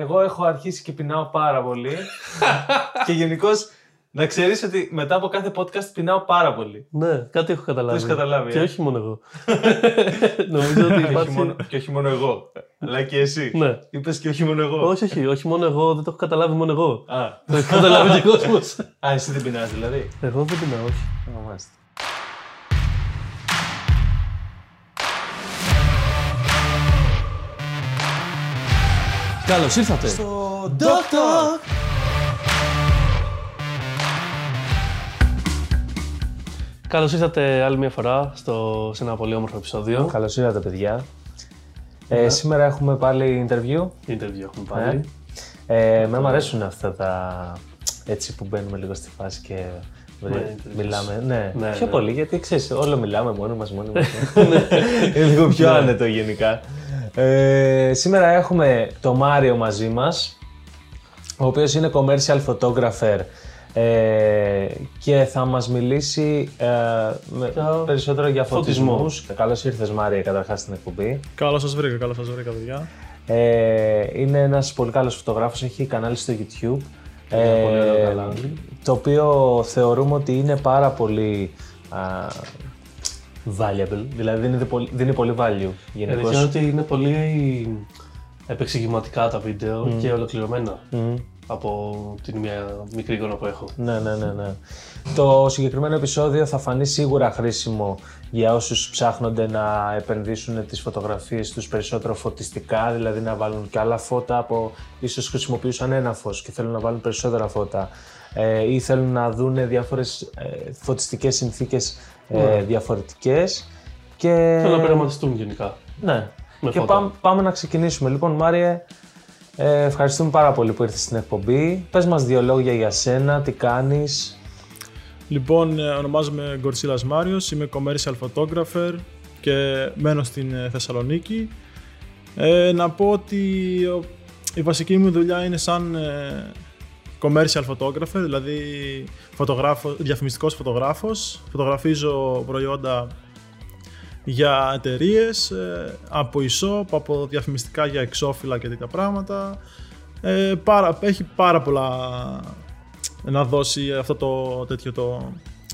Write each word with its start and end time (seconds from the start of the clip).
Εγώ 0.00 0.20
έχω 0.20 0.44
αρχίσει 0.44 0.82
και 0.82 0.92
πεινάω 0.92 1.24
πάρα 1.24 1.62
πολύ. 1.62 1.96
και 3.06 3.12
γενικώς 3.12 3.68
να 4.10 4.26
ξέρεις 4.26 4.62
ότι 4.62 4.88
μετά 4.92 5.14
από 5.14 5.28
κάθε 5.28 5.52
podcast 5.54 5.84
πεινάω 5.94 6.20
πάρα 6.20 6.54
πολύ. 6.54 6.86
Ναι, 6.90 7.18
κάτι 7.30 7.52
έχω 7.52 7.60
Το 7.60 7.66
καταλάβει. 7.66 7.96
έχεις 7.96 8.08
καταλάβει. 8.08 8.52
Και 8.52 8.58
ε; 8.58 8.62
όχι 8.62 8.82
μόνο 8.82 8.98
εγώ. 8.98 9.18
Νομίζω 10.54 10.84
ότι 10.84 10.94
Και 10.94 11.02
όχι 11.02 11.10
υπάρχει. 11.10 11.30
μόνο- 11.30 11.56
και 11.68 11.76
όχι 11.76 11.90
μόνο 11.90 12.08
εγώ. 12.08 12.52
Αλλά 12.78 13.02
και 13.02 13.18
εσύ. 13.18 13.50
Ναι. 13.54 13.78
Είπες 13.90 14.18
και 14.18 14.28
όχι 14.28 14.44
μόνο 14.44 14.62
εγώ. 14.62 14.86
όχι, 14.86 15.04
όχι, 15.04 15.26
όχι 15.26 15.48
μόνο 15.48 15.64
εγώ, 15.64 15.94
δεν 15.94 16.04
το 16.04 16.10
έχω 16.10 16.18
καταλάβει 16.18 16.54
μόνο 16.54 16.72
εγώ. 16.72 17.04
Α, 17.08 17.28
Το 17.46 17.56
έχει 17.56 17.68
καταλάβει 17.70 18.20
και 18.20 18.28
ο 18.28 18.30
κόσμος. 18.30 18.78
α, 19.00 19.10
εσύ 19.12 19.32
δεν 19.32 19.42
πεινάς 19.42 19.72
δηλαδή; 19.72 20.08
Εγώ 20.20 20.42
δεν 20.44 20.58
πεινάω, 20.60 20.84
όχι. 20.84 21.04
Α, 21.38 21.40
μάλιστα. 21.46 21.70
Καλώς 29.52 29.76
ήρθατε. 29.76 30.08
Στο 30.08 30.62
Doctor. 30.78 31.60
Καλώς 36.88 37.12
ήρθατε 37.12 37.62
άλλη 37.62 37.78
μια 37.78 37.90
φορά 37.90 38.32
στο, 38.34 38.90
σε 38.94 39.04
ένα 39.04 39.16
πολύ 39.16 39.34
όμορφο 39.34 39.56
επεισόδιο. 39.56 40.08
Καλώς 40.12 40.36
ήρθατε, 40.36 40.58
παιδιά. 40.58 41.04
Ε, 42.08 42.28
σήμερα 42.28 42.64
έχουμε 42.64 42.96
πάλι 42.96 43.46
interview. 43.48 43.80
Interview 44.10 44.42
έχουμε 44.42 44.66
πάλι. 44.68 45.00
Ε, 45.66 46.06
με 46.10 46.20
μου 46.20 46.26
αρέσουν 46.26 46.62
αυτά 46.62 46.94
τα 46.94 47.52
έτσι 48.06 48.34
που 48.34 48.46
μπαίνουμε 48.50 48.78
λίγο 48.78 48.94
στη 48.94 49.08
φάση 49.16 49.40
και 49.40 49.64
Ναι, 50.20 50.54
μιλάμε. 50.76 51.22
Ναι, 51.26 51.52
Ναι, 51.58 51.70
πιο 51.70 51.86
ναι. 51.86 51.92
πολύ 51.92 52.12
γιατί 52.12 52.38
ξέρεις, 52.38 52.70
όλο 52.70 52.96
μιλάμε 52.96 53.32
μόνοι 53.32 53.56
μας, 53.56 53.72
μόνοι 53.72 53.88
μας. 53.94 54.06
Είναι 55.16 55.24
λίγο 55.24 55.48
πιο 55.48 55.70
άνετο 55.70 56.04
γενικά. 56.04 56.60
Ε, 57.14 57.90
σήμερα 57.94 58.26
έχουμε 58.28 58.88
το 59.00 59.14
Μάριο 59.14 59.56
μαζί 59.56 59.88
μας, 59.88 60.38
ο 61.38 61.46
οποίος 61.46 61.74
είναι 61.74 61.90
commercial 61.94 62.40
photographer 62.46 63.18
ε, 63.74 64.66
και 64.98 65.24
θα 65.24 65.44
μας 65.44 65.68
μιλήσει 65.68 66.48
ε, 66.56 66.66
με- 67.38 67.50
Για 67.54 67.64
περισσότερο 67.86 68.28
για 68.28 68.44
φωτισμό. 68.44 68.90
φωτισμούς. 68.96 69.24
Καλώς 69.36 69.64
ήρθες 69.64 69.90
Μάρια 69.90 70.22
καταρχάς 70.22 70.60
στην 70.60 70.72
εκπομπή. 70.74 71.20
Καλώς 71.34 71.62
σας 71.62 71.74
βρήκα, 71.74 71.96
καλώς 71.96 72.16
σας 72.16 72.28
βρήκα, 72.30 72.50
παιδιά. 72.50 72.88
Ε, 73.26 74.20
είναι 74.20 74.38
ένας 74.38 74.72
πολύ 74.72 74.90
καλός 74.90 75.14
φωτογράφος, 75.16 75.62
έχει 75.62 75.84
κανάλι 75.86 76.16
στο 76.16 76.32
YouTube. 76.38 76.76
Ε, 77.30 77.60
πολύ 77.62 77.80
ωραίο 77.80 78.04
κανάλι. 78.08 78.52
το 78.84 78.92
οποίο 78.92 79.62
θεωρούμε 79.66 80.14
ότι 80.14 80.32
είναι 80.38 80.56
πάρα 80.56 80.88
πολύ 80.90 81.50
α, 81.88 81.98
valuable, 83.58 84.04
δηλαδή 84.16 84.46
δίνει 84.46 84.64
πολύ, 84.64 84.88
δίνει 84.92 85.12
πολύ 85.12 85.34
value 85.38 85.70
γενικώς. 85.92 86.36
Αλήθεια 86.36 86.40
είναι 86.40 86.44
ότι 86.44 86.58
είναι 86.58 86.82
πολύ 86.82 87.86
επεξηγηματικά 88.46 89.28
τα 89.28 89.38
βίντεο 89.38 89.96
και 90.00 90.12
ολοκληρωμένα 90.12 90.78
Μμμ. 90.90 91.14
από 91.46 91.94
την 92.22 92.38
μια 92.38 92.84
μικρή 92.94 93.14
εικόνα 93.14 93.34
που 93.34 93.46
έχω. 93.46 93.68
Ναι, 93.76 93.98
ναι, 93.98 94.16
ναι, 94.16 94.32
ναι. 94.32 94.54
Το 95.14 95.46
συγκεκριμένο 95.48 95.94
επεισόδιο 95.94 96.46
θα 96.46 96.58
φανεί 96.58 96.86
σίγουρα 96.86 97.30
χρήσιμο 97.30 97.98
για 98.30 98.54
όσους 98.54 98.90
ψάχνονται 98.90 99.46
να 99.46 99.94
επενδύσουν 99.96 100.66
τις 100.66 100.80
φωτογραφίες 100.80 101.50
τους 101.50 101.68
περισσότερο 101.68 102.14
φωτιστικά, 102.14 102.92
δηλαδή 102.92 103.20
να 103.20 103.34
βάλουν 103.34 103.70
και 103.70 103.78
άλλα 103.78 103.98
φώτα 103.98 104.38
από 104.38 104.72
ίσως 105.00 105.28
χρησιμοποιούσαν 105.28 105.92
ένα 105.92 106.12
φως 106.12 106.42
και 106.42 106.52
θέλουν 106.52 106.72
να 106.72 106.80
βάλουν 106.80 107.00
περισσότερα 107.00 107.48
φώτα 107.48 107.88
ε, 108.34 108.72
ή 108.72 108.80
θέλουν 108.80 109.12
να 109.12 109.30
δουν 109.30 109.68
διάφορες 109.68 110.30
ε, 110.36 110.72
φωτιστικές 110.72 111.36
συνθήκες 111.36 111.96
ε, 112.28 112.62
διαφορετικές 112.62 113.68
και... 114.16 114.58
Θέλω 114.62 114.76
να 114.76 114.82
πειραματιστούν 114.82 115.34
γενικά. 115.36 115.76
Ναι. 116.00 116.28
Με 116.60 116.70
και 116.70 116.78
φώτα. 116.78 116.94
πάμε, 116.94 117.10
πάμε 117.20 117.42
να 117.42 117.50
ξεκινήσουμε. 117.50 118.10
Λοιπόν, 118.10 118.32
Μάριε, 118.32 118.80
ε, 119.56 119.82
ευχαριστούμε 119.84 120.30
πάρα 120.30 120.52
πολύ 120.52 120.72
που 120.72 120.82
ήρθες 120.82 121.02
στην 121.02 121.16
εκπομπή. 121.16 121.86
Πες 121.90 122.06
μας 122.06 122.24
δύο 122.24 122.42
λόγια 122.42 122.72
για 122.74 122.90
σένα, 122.90 123.40
τι 123.40 123.52
κάνεις. 123.52 124.38
Λοιπόν, 125.28 125.78
ε, 125.78 125.82
ονομάζομαι 125.88 126.58
Γκορσίλας 126.60 127.04
Μάριος, 127.04 127.50
είμαι 127.50 127.68
commercial 127.74 128.12
photographer 128.20 128.94
και 129.40 129.88
μένω 129.94 130.22
στην 130.22 130.54
ε, 130.54 130.68
Θεσσαλονίκη. 130.72 131.48
Ε, 132.36 132.72
να 132.74 132.90
πω 132.90 133.10
ότι 133.10 133.36
ο- 133.86 134.04
η 134.54 134.62
βασική 134.62 134.96
μου 134.98 135.10
δουλειά 135.10 135.44
είναι 135.44 135.56
σαν 135.56 135.94
ε, 135.94 136.50
commercial 137.22 137.64
photographer, 137.68 138.20
δηλαδή 138.22 138.58
φωτογράφο, 139.34 139.94
διαφημιστικός 139.98 140.54
φωτογράφος. 140.54 141.40
Φωτογραφίζω 141.50 142.44
προϊόντα 142.46 143.06
για 144.24 144.72
εταιρείες, 144.74 145.52
από 146.08 146.40
e-shop, 146.40 146.84
από 146.90 147.26
διαφημιστικά 147.26 147.86
για 147.86 148.00
εξώφυλλα 148.00 148.58
και 148.58 148.68
τέτοια 148.68 148.86
πράγματα. 148.86 149.58
Ε, 150.20 150.54
πάρα, 150.64 150.98
έχει 151.00 151.24
πάρα 151.24 151.62
πολλά 151.62 151.90
να 153.22 153.44
δώσει 153.44 153.92
αυτό 153.92 154.14
το, 154.14 154.64
τέτοιο, 154.66 154.92
το, 154.92 155.32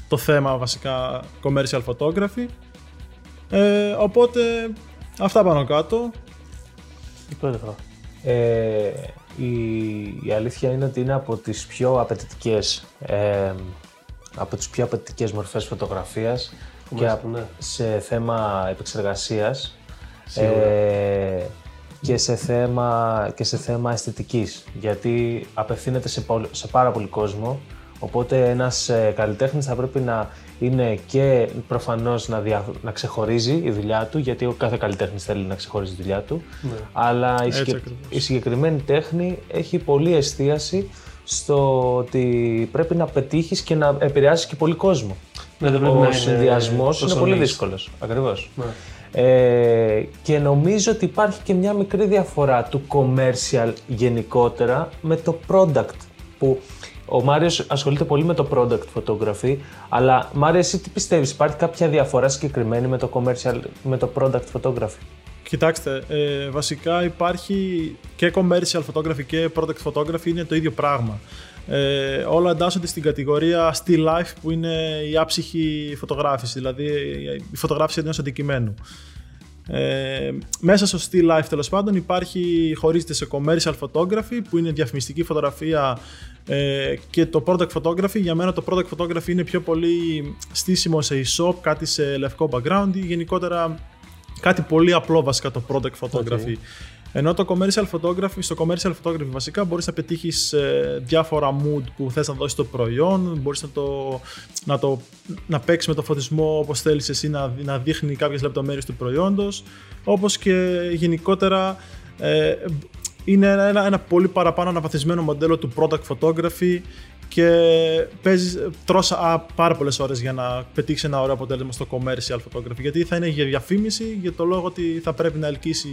το 0.08 0.16
θέμα 0.16 0.56
βασικά 0.56 1.22
commercial 1.42 1.80
photography. 1.84 2.46
Ε, 3.50 3.90
οπότε 3.90 4.40
αυτά 5.18 5.44
πάνω 5.44 5.64
κάτω. 5.64 6.10
Υπέροχα. 7.30 7.74
Ε, 8.22 8.92
η, 9.38 10.02
η 10.22 10.32
αλήθεια 10.32 10.70
είναι 10.70 10.84
ότι 10.84 11.00
είναι 11.00 11.12
από 11.12 11.36
τις 11.36 11.66
πιο 11.66 12.00
απαιτητικές 12.00 12.84
ε, 13.00 13.52
από 14.36 14.56
τις 14.56 14.68
πιο 14.68 14.84
απαιτητικές 14.84 15.32
μορφές 15.32 15.64
φωτογραφίας 15.66 16.52
και 16.88 16.94
Μάλιστα, 17.04 17.20
α- 17.26 17.30
ναι. 17.30 17.44
σε 17.58 17.98
θέμα 17.98 18.66
επεξεργασίας 18.70 19.76
ε, 20.34 21.42
και, 22.00 22.16
σε 22.16 22.36
θέμα, 22.36 23.30
και 23.34 23.44
σε 23.44 23.56
θέμα 23.56 23.92
αισθητικής. 23.92 24.64
Γιατί 24.80 25.46
απευθύνεται 25.54 26.08
σε, 26.08 26.20
πολ- 26.20 26.46
σε 26.50 26.66
πάρα 26.66 26.90
πολύ 26.90 27.06
κόσμο 27.06 27.60
οπότε 27.98 28.48
ένας 28.50 28.88
ε, 28.88 29.12
καλλιτέχνης 29.16 29.66
θα 29.66 29.74
πρέπει 29.74 29.98
να 29.98 30.28
είναι 30.60 30.98
και 31.06 31.48
προφανώς 31.68 32.28
να, 32.28 32.40
δια, 32.40 32.64
να 32.82 32.90
ξεχωρίζει 32.90 33.60
η 33.64 33.70
δουλειά 33.70 34.08
του 34.10 34.18
γιατί 34.18 34.44
ο 34.44 34.52
κάθε 34.58 34.76
καλλιτέχνης 34.76 35.24
θέλει 35.24 35.44
να 35.44 35.54
ξεχωρίζει 35.54 35.94
τη 35.94 36.02
δουλειά 36.02 36.20
του 36.20 36.42
Ναι. 36.62 36.70
αλλά 36.92 37.36
η, 37.42 37.46
Έτσι 37.46 37.58
συγκε- 37.58 37.74
ακριβώς. 37.76 37.98
η 38.08 38.20
συγκεκριμένη 38.20 38.80
τέχνη 38.80 39.38
έχει 39.52 39.78
πολλή 39.78 40.14
εστίαση 40.14 40.90
στο 41.24 41.94
ότι 41.96 42.68
πρέπει 42.72 42.94
να 42.94 43.06
πετύχεις 43.06 43.60
και 43.60 43.74
να 43.74 43.96
επηρεάσεις 43.98 44.46
και 44.46 44.56
πολύ 44.56 44.74
κόσμο. 44.74 45.16
Ναι, 45.58 45.70
δεν 45.70 45.80
πρέπει 45.80 45.96
Ο 45.96 45.98
να 46.00 46.06
είναι 46.06 46.14
συνδυασμός 46.14 47.00
είναι 47.00 47.08
πολύ 47.10 47.20
προσωνύς. 47.22 47.48
δύσκολος. 47.48 47.90
Ακριβώς. 47.98 48.50
Ναι. 48.54 48.64
Ε, 49.12 50.08
και 50.22 50.38
νομίζω 50.38 50.92
ότι 50.92 51.04
υπάρχει 51.04 51.40
και 51.44 51.54
μια 51.54 51.72
μικρή 51.72 52.06
διαφορά 52.06 52.62
του 52.62 52.82
commercial 52.88 53.72
γενικότερα 53.86 54.88
με 55.00 55.16
το 55.16 55.38
product 55.48 55.94
που 56.38 56.60
ο 57.06 57.22
Μάριος 57.22 57.64
ασχολείται 57.68 58.04
πολύ 58.04 58.24
με 58.24 58.34
το 58.34 58.48
product 58.54 58.80
photography 58.94 59.56
αλλά 59.88 60.30
Μάριο 60.34 60.58
εσύ 60.58 60.78
τι 60.78 60.90
πιστεύεις, 60.90 61.30
υπάρχει 61.30 61.56
κάποια 61.56 61.88
διαφορά 61.88 62.28
συγκεκριμένη 62.28 62.86
με 62.86 62.98
το 62.98 63.10
commercial, 63.12 63.60
με 63.82 63.96
το 63.96 64.10
product 64.14 64.42
photography; 64.52 65.02
Κοιτάξτε, 65.48 66.02
ε, 66.08 66.48
βασικά 66.48 67.04
υπάρχει 67.04 67.96
και 68.16 68.32
commercial 68.34 68.80
photography 68.92 69.24
και 69.26 69.50
product 69.54 69.92
photography 69.92 70.26
είναι 70.26 70.44
το 70.44 70.54
ίδιο 70.54 70.70
πράγμα. 70.70 71.18
Ε, 71.68 72.24
όλα 72.28 72.50
εντάσσονται 72.50 72.86
στην 72.86 73.02
κατηγορία 73.02 73.74
still 73.74 74.06
life 74.08 74.32
που 74.42 74.50
είναι 74.50 75.00
η 75.10 75.16
άψυχη 75.16 75.94
φωτογράφηση, 75.98 76.58
δηλαδή 76.58 76.84
η 77.52 77.56
φωτογράφηση 77.56 78.00
ενός 78.00 78.18
αντικειμένου. 78.18 78.74
Ε, 79.70 80.30
μέσα 80.60 80.86
στο 80.86 80.98
still 81.10 81.38
life 81.38 81.44
τέλος 81.48 81.68
πάντων 81.68 81.94
υπάρχει, 81.94 82.74
χωρίζεται 82.76 83.14
σε 83.14 83.28
commercial 83.30 83.72
photography 83.80 84.40
που 84.50 84.58
είναι 84.58 84.70
διαφημιστική 84.70 85.22
φωτογραφία 85.22 85.98
ε, 86.46 86.94
και 87.10 87.26
το 87.26 87.42
product 87.46 87.68
photography. 87.74 88.20
Για 88.20 88.34
μένα 88.34 88.52
το 88.52 88.64
product 88.66 88.96
photography 88.96 89.28
είναι 89.28 89.44
πιο 89.44 89.60
πολύ 89.60 90.24
στήσιμο 90.52 91.02
σε 91.02 91.22
e-shop, 91.24 91.54
κάτι 91.60 91.86
σε 91.86 92.18
λευκό 92.18 92.48
background 92.52 92.90
ή 92.92 93.00
γενικότερα 93.00 93.78
κάτι 94.40 94.62
πολύ 94.62 94.92
απλό 94.92 95.22
βασικά 95.22 95.50
το 95.50 95.62
product 95.68 96.08
photography. 96.08 96.54
Ενώ 97.12 97.34
το 97.34 97.46
commercial 97.48 97.84
photography, 97.90 98.38
στο 98.38 98.56
commercial 98.58 98.92
photography 99.02 99.26
βασικά 99.30 99.64
μπορείς 99.64 99.86
να 99.86 99.92
πετύχεις 99.92 100.52
ε, 100.52 101.02
διάφορα 101.04 101.56
mood 101.56 101.82
που 101.96 102.10
θες 102.10 102.28
να 102.28 102.34
δώσεις 102.34 102.56
το 102.56 102.64
προϊόν, 102.64 103.38
μπορείς 103.42 103.62
να 103.62 103.68
το, 103.68 104.20
να 104.64 104.78
το 104.78 105.00
να 105.46 105.60
παίξεις 105.60 105.88
με 105.88 105.94
το 105.94 106.02
φωτισμό 106.02 106.58
όπως 106.58 106.80
θέλεις 106.80 107.08
εσύ 107.08 107.28
να, 107.28 107.52
να 107.62 107.78
δείχνει 107.78 108.14
κάποιες 108.14 108.42
λεπτομέρειες 108.42 108.84
του 108.84 108.94
προϊόντος, 108.94 109.62
όπως 110.04 110.38
και 110.38 110.80
γενικότερα 110.92 111.76
ε, 112.18 112.54
είναι 113.24 113.46
ένα, 113.46 113.62
ένα, 113.62 113.86
ένα 113.86 113.98
πολύ 113.98 114.28
παραπάνω 114.28 114.70
αναβαθμισμένο 114.70 115.22
μοντέλο 115.22 115.58
του 115.58 115.72
product 115.76 116.02
photography 116.08 116.80
και 117.28 117.48
παίζεις, 118.22 118.58
τρως 118.84 119.12
α, 119.12 119.38
πάρα 119.54 119.74
πολλές 119.74 119.98
ώρες 119.98 120.20
για 120.20 120.32
να 120.32 120.64
πετύχεις 120.74 121.04
ένα 121.04 121.20
ωραίο 121.20 121.34
αποτέλεσμα 121.34 121.72
στο 121.72 121.86
commercial 121.90 122.36
photography 122.36 122.80
γιατί 122.80 123.04
θα 123.04 123.16
είναι 123.16 123.28
για 123.28 123.44
διαφήμιση 123.44 124.18
για 124.20 124.32
το 124.32 124.44
λόγο 124.44 124.66
ότι 124.66 125.00
θα 125.02 125.12
πρέπει 125.12 125.38
να 125.38 125.46
ελκύσει 125.46 125.88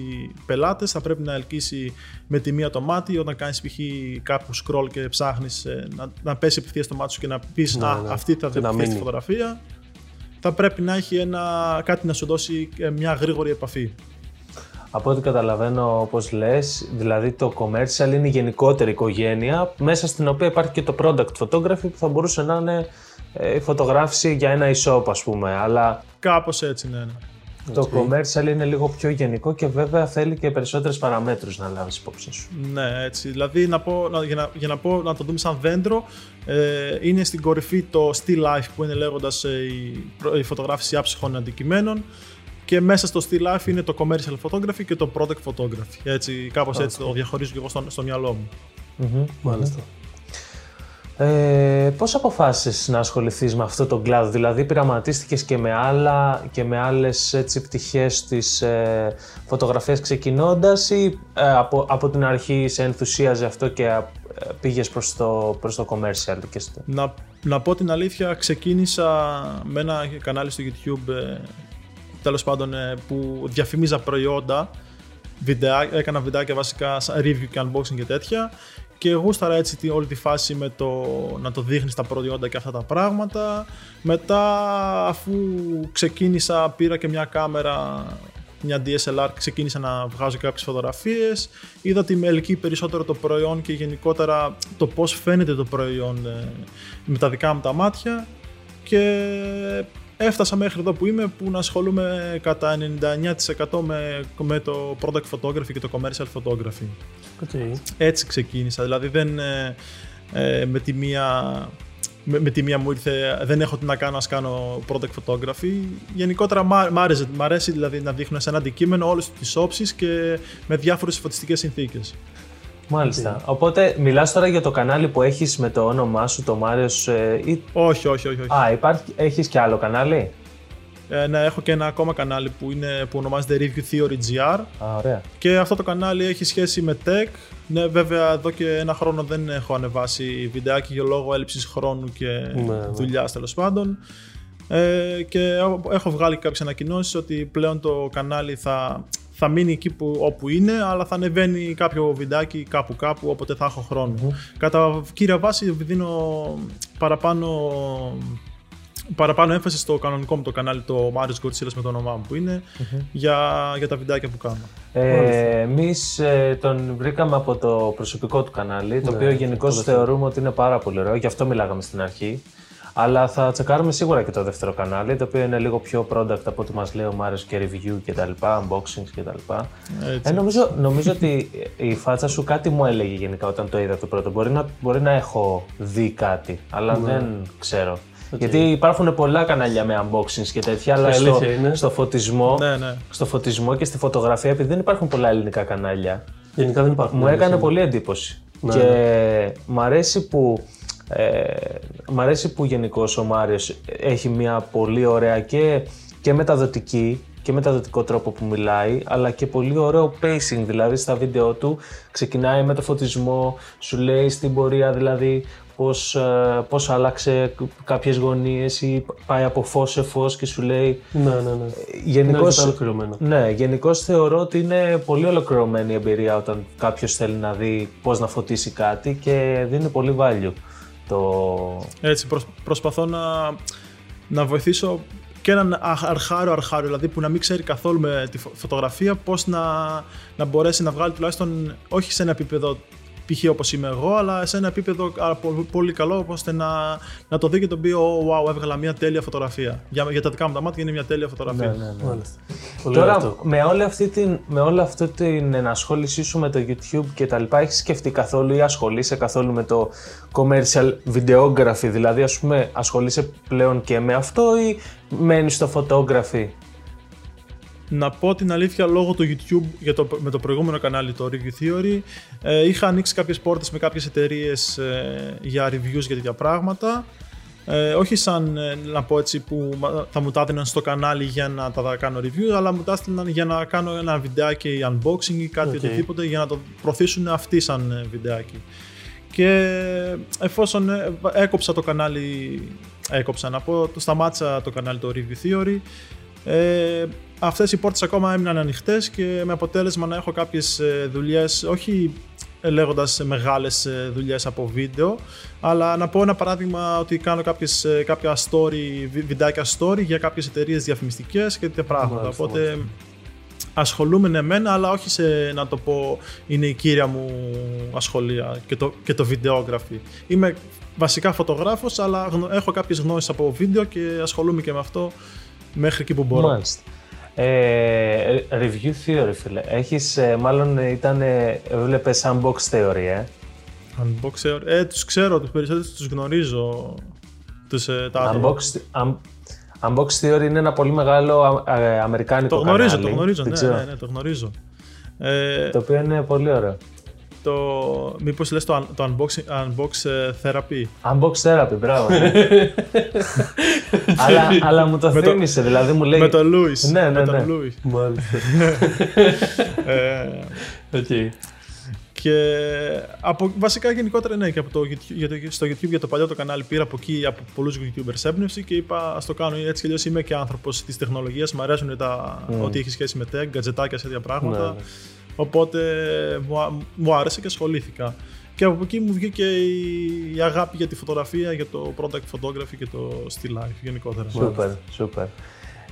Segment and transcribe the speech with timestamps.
[0.45, 1.93] πελάτες, θα πρέπει να ελκύσει
[2.27, 3.73] με τη μία το μάτι όταν κάνεις π.χ.
[4.23, 7.75] κάπου scroll και ψάχνεις ε, να, να πέσει απευθείας το μάτι σου και να πεις
[7.75, 8.09] Ναι, «Α, ναι.
[8.11, 8.99] αυτή θα Και να δει στη μείνει».
[8.99, 9.61] φωτογραφία»
[10.47, 13.91] θα πρέπει να έχει ένα, κάτι να σου δώσει ε, μια γρήγορη επαφή.
[14.95, 20.47] Από ό,τι καταλαβαίνω όπως λες, δηλαδή το commercial είναι η γενικότερη οικογένεια μέσα στην οποία
[20.47, 22.87] υπάρχει και το product photography που θα μπορούσε να είναι
[23.33, 26.97] ε, η φωτογράφηση για ένα e-shop ας πούμε, αλλά Κάπως έτσι, ναι.
[26.97, 27.73] ναι.
[27.73, 32.31] το commercial είναι λίγο πιο γενικό και βέβαια θέλει και περισσότερες παραμέτρους να λάβεις υπόψη
[32.33, 32.47] σου.
[32.73, 33.29] Ναι, έτσι.
[33.29, 36.05] Δηλαδή, να πω, να, για, να, για να, πω, να το δούμε σαν δέντρο,
[36.45, 36.55] ε,
[37.01, 41.35] είναι στην κορυφή το still life που είναι λέγοντας ε, η, προ- η φωτογράφηση άψυχων
[41.35, 42.03] αντικειμένων
[42.65, 45.99] και μέσα στο still life είναι το commercial photography και το product photography.
[46.03, 49.27] Έτσι, κάπως έτσι το διαχωρίζω και εγώ στο, στο μυαλό μου.
[49.41, 49.79] Μάλιστα.
[51.17, 56.63] Ε, πώς αποφάσισες να ασχοληθείς με αυτό το κλάδο, δηλαδή πειραματίστηκες και με, άλλα, και
[56.63, 59.15] με άλλες έτσι, πτυχές της ε,
[59.47, 64.01] φωτογραφίας ξεκινώντας ή ε, από, από την αρχή σε ενθουσίαζε αυτό και ε,
[64.61, 66.81] πήγες προς το, προς το commercial και στο...
[66.85, 67.13] Να,
[67.43, 69.07] να πω την αλήθεια, ξεκίνησα
[69.63, 71.11] με ένα κανάλι στο YouTube,
[72.25, 74.69] ε, τέλος πάντων, ε, που διαφήμιζα προϊόντα,
[75.39, 78.51] βιντεά, έκανα βιντεάκια βασικά σαν review και unboxing και τέτοια
[78.97, 81.05] και γούσταρα έτσι τη- όλη τη φάση με το
[81.41, 83.65] να το δείχνεις τα προϊόντα και αυτά τα πράγματα.
[84.01, 84.41] Μετά
[85.07, 85.31] αφού
[85.91, 88.05] ξεκίνησα πήρα και μια κάμερα
[88.61, 91.49] μια DSLR ξεκίνησα να βγάζω κάποιες φωτογραφίες
[91.81, 96.47] είδα ότι με ελκύει περισσότερο το προϊόν και γενικότερα το πώς φαίνεται το προϊόν ε,
[97.05, 98.27] με τα δικά μου τα μάτια
[98.83, 98.99] και
[100.17, 102.77] έφτασα μέχρι εδώ που είμαι που να ασχολούμαι κατά
[103.69, 106.87] 99% με, με το product photography και το commercial photography.
[107.43, 107.49] Οκ.
[107.97, 109.75] Έτσι ξεκίνησα, δηλαδή δεν ε,
[110.33, 111.69] ε, με τη μία
[112.25, 115.73] με, με τη μία μου ήρθε, δεν έχω τι να κάνω, ας κάνω product photography.
[116.15, 119.93] Γενικότερα μ' μ' άρεσε, μ' αρέσει δηλαδή να δείχνω σε ένα αντικείμενο όλες τις όψεις
[119.93, 122.15] και με διάφορες φωτιστικές συνθήκες.
[122.87, 123.41] Μάλιστα.
[123.45, 127.41] Οπότε μιλάς τώρα για το κανάλι που έχεις με το όνομά σου, το Μάριος, ε,
[127.45, 127.63] ή...
[127.73, 128.41] Όχι, όχι, όχι.
[128.41, 128.49] όχι.
[128.51, 130.31] Α, υπάρχει, έχεις και άλλο κανάλι;
[131.09, 134.95] Ε, ναι, έχω και ένα ακόμα κανάλι που, είναι, που ονομάζεται Review Theory GR Α,
[134.97, 135.21] ωραία.
[135.37, 137.27] και αυτό το κανάλι έχει σχέση με tech.
[137.67, 142.27] Ναι, βέβαια εδώ και ένα χρόνο δεν έχω ανεβάσει βιντεάκι για λόγω έλλειψης χρόνου και
[142.65, 142.79] ναι.
[142.91, 143.97] δουλειάς τέλος πάντων.
[144.67, 145.57] Ε, και
[145.91, 149.05] έχω βγάλει κάποιες ανακοινώσεις ότι πλέον το κανάλι θα,
[149.37, 153.65] θα μείνει εκεί που, όπου είναι, αλλά θα ανεβαίνει κάποιο βιντεάκι κάπου κάπου, όποτε θα
[153.65, 154.13] έχω χρόνο.
[154.57, 156.09] Κατά κύρια βάση δίνω
[156.97, 157.47] παραπάνω,
[159.15, 162.35] παραπάνω έμφαση στο κανονικό μου το κανάλι, το Marius Gortsilas με το όνομά μου που
[162.35, 162.63] ειναι
[163.11, 163.37] για,
[163.77, 164.57] για τα βιντεάκια που κάνω.
[164.93, 166.21] Ε, Εμείς
[166.61, 169.97] τον βρήκαμε από το προσωπικό του κανάλι, το Ναι, οποίο γενικώς το δεύτερο.
[169.97, 172.41] θεωρούμε ότι είναι πάρα πολύ ωραίο, γι' αυτό μιλάγαμε στην αρχή.
[172.97, 176.61] Αλλά θα τσεκάρουμε σίγουρα και το δεύτερο κανάλι, το οποίο είναι λίγο πιο product από
[176.61, 179.67] ό,τι μας λέει ο Μάριος και review και τα λοιπά, unboxings και τα λοιπά.
[180.05, 180.19] Έτσι.
[180.23, 184.05] Ε, νομίζω, νομίζω ότι η φάτσα σου κάτι μου έλεγε γενικά όταν το είδα το
[184.07, 184.31] πρώτο.
[184.31, 187.05] Μπορεί να, μπορεί να έχω δει κάτι, αλλά Ναι.
[187.11, 187.25] δεν
[187.59, 187.97] ξέρω.
[188.37, 191.75] Γιατί υπάρχουν πολλά κανάλια με unboxings και τέτοια, αλλά Η στο, αλήθεια είναι.
[191.75, 192.95] στο φωτισμό Ναι, ναι.
[193.09, 196.23] στο φωτισμό και στη φωτογραφία, επειδή δεν υπάρχουν πολλά ελληνικά κανάλια,
[196.55, 197.17] Γενικά δεν υπάρχουν.
[197.19, 197.59] μου έκανε αλήθεια.
[197.59, 198.39] πολύ εντύπωση.
[198.61, 200.63] Ναι, και μ' αρέσει που,
[201.09, 201.43] ε,
[202.11, 205.81] μ' αρέσει που γενικώς ο Μάριος έχει μια πολύ ωραία και,
[206.21, 211.53] και μεταδοτική και μεταδοτικό τρόπο που μιλάει, αλλά και πολύ ωραίο pacing, δηλαδή στα βίντεο
[211.53, 211.77] του
[212.11, 217.53] ξεκινάει με το φωτισμό, σου λέει στην πορεία δηλαδή πώς, ε, πώς άλλαξε
[217.83, 221.49] κάποιες γωνίες ή πάει από φως σε φως και σου λέει Ναι, ναι, ναι.
[221.51, 222.45] Είναι Γενικώ.
[222.45, 223.15] αρκετά ολοκληρωμένο.
[223.19, 228.19] Ναι, γενικώς θεωρώ ότι είναι πολύ ολοκληρωμένη η εμπειρία όταν κάποιος θέλει να δει πώς
[228.19, 230.51] να φωτίσει κάτι και δίνει πολύ value.
[231.07, 231.85] Το...
[232.01, 233.53] Έτσι, προσ- προσπαθώ να,
[234.27, 234.99] να βοηθήσω
[235.41, 239.15] και έναν αχ- αρχάριο αρχάριο, δηλαδή που να μην ξέρει καθόλου με τη φω- φωτογραφία,
[239.15, 239.63] πώς να,
[240.37, 242.77] να μπορέσει να βγάλει τουλάχιστον όχι σε ένα επίπεδο
[243.25, 243.49] π.χ.
[243.49, 246.67] όπως είμαι εγώ, αλλά σε ένα επίπεδο α, πο- πολύ καλό, ώστε να,
[247.29, 249.83] να το δει και τον πει «Ω, wow, έβγαλα μια τέλεια φωτογραφία».
[249.89, 251.67] Για, για τα δικά μου τα μάτια είναι μια τέλεια φωτογραφία.
[251.67, 252.03] Ναι, ναι, ναι.
[252.03, 252.39] Μάλιστα.
[252.83, 253.37] Πολύ ωραίο Τώρα, αυτό.
[253.43, 257.39] με όλη, αυτή την, με όλη αυτή την ενασχόλησή σου με το YouTube και τα
[257.39, 259.89] λοιπά, έχεις σκεφτεί καθόλου ή ασχολείσαι καθόλου με το
[260.31, 264.77] commercial videography, δηλαδή ας πούμε ασχολείσαι πλέον και με αυτό ή
[265.19, 266.47] μένεις στο photography;
[267.89, 271.63] Να πω την αλήθεια, λόγω του YouTube για το, με το προηγούμενο κανάλι, το Review
[271.63, 271.99] Theory,
[272.43, 277.05] ε, είχα ανοίξει κάποιες πόρτες με κάποιες εταιρείες ε, για reviews για τέτοια πράγματα.
[277.65, 281.23] Ε, όχι σαν, ε, να πω έτσι, που μα- θα μου τα έδιναν στο κανάλι
[281.23, 285.33] για να τα κάνω review, αλλά μου τα έστειλαν για να κάνω ένα βιντεάκι unboxing
[285.37, 285.75] ή κάτι Οκ.
[285.83, 288.61] οτιδήποτε για να το προωθήσουν αυτοί σαν ε, βιντεάκι.
[289.31, 289.77] Και
[290.39, 292.61] εφόσον ε, έκοψα το κανάλι,
[293.09, 295.77] έκοψα να πω, το σταμάτησα το κανάλι το Review Theory,
[296.45, 297.05] ε,
[297.39, 302.13] αυτές οι πόρτες ακόμα έμειναν ανοιχτές και με αποτέλεσμα να έχω κάποιες ε, δουλειές, όχι
[302.61, 305.17] ε, λέγοντας μεγάλες ε, δουλειές από βίντεο,
[305.61, 310.17] αλλά να πω ένα παράδειγμα ότι κάνω κάποιες, ε, κάποια story, βι- βιντεάκια story για
[310.17, 312.21] κάποιες εταιρείες διαφημιστικές και τέτοια πράγματα.
[312.21, 312.77] Μάλιστα, Οπότε
[313.73, 317.29] ασχολούμαι ναι μεν, αλλά όχι σε να το πω είναι η κύρια μου
[317.93, 319.99] ασχολία και το, και το βιντεόγραφη.
[320.27, 320.55] Είμαι
[320.97, 325.11] βασικά φωτογράφος, αλλά γνω- έχω κάποιες γνώσεις από βίντεο και ασχολούμαι και με αυτό
[325.75, 326.47] μέχρι εκεί που μπορώ.
[326.47, 326.81] Μάλιστα.
[327.35, 329.61] Ε, review theory, φίλε.
[329.65, 333.23] Έχεις, ε, μάλλον ε, ήταν, ε, έβλεπες unbox theory, ε;
[334.03, 336.95] Unboxer, ε, τους ξέρω, τους περισσότερους τους γνωρίζω.
[337.69, 338.53] Τους, ε, τα άτομα.
[338.53, 339.15] Unbox, un,
[339.89, 343.09] unbox theory είναι ένα πολύ μεγάλο α, α, αμερικάνικο Το γνωρίζω, κανάλι.
[343.09, 343.75] το γνωρίζω, Δεν ναι, ξέρω.
[343.75, 344.51] ναι, ναι, το γνωρίζω.
[345.19, 346.77] Ε, Το οποίο είναι πολύ ωραίο.
[347.43, 347.53] το,
[348.21, 349.27] μήπως λες το, un- το unbox,
[349.63, 352.09] unbox ε, therapy; Unbox therapy, μπράβο.
[352.09, 352.31] ναι.
[354.17, 356.19] αλλά, αλλά μου το Με το- θύμισε, δηλαδή μου λέει...
[356.19, 356.83] Με τον Λούις.
[356.91, 357.43] Ναι, ναι, με τον ναι.
[357.45, 357.75] Λούις.
[357.81, 358.37] Μάλιστα.
[359.85, 361.05] Ε, Οκ.
[362.13, 362.33] και
[363.19, 366.27] από, βασικά γενικότερα ναι, και από το, YouTube- για το, στο YouTube για το παλιό
[366.27, 369.79] το κανάλι πήρα από εκεί από πολλούς YouTubers έμπνευση και είπα ας το κάνω έτσι
[369.81, 371.53] κι αλλιώς είμαι και άνθρωπος της τεχνολογίας.
[371.53, 374.59] Μου αρέσουν τα, ό,τι έχει σχέση με tech, γκατζετάκια, σε τέτοια πράγματα.
[374.59, 374.75] Ναι, ναι.
[375.35, 375.79] Οπότε
[376.47, 378.15] μου, α- μου άρεσε και ασχολήθηκα.
[378.55, 382.75] Και από εκεί μου βγήκε η, η αγάπη για τη φωτογραφία, για το product photography
[382.77, 384.29] και το still life γενικότερα.
[384.29, 385.25] Σούπερ, σούπερ.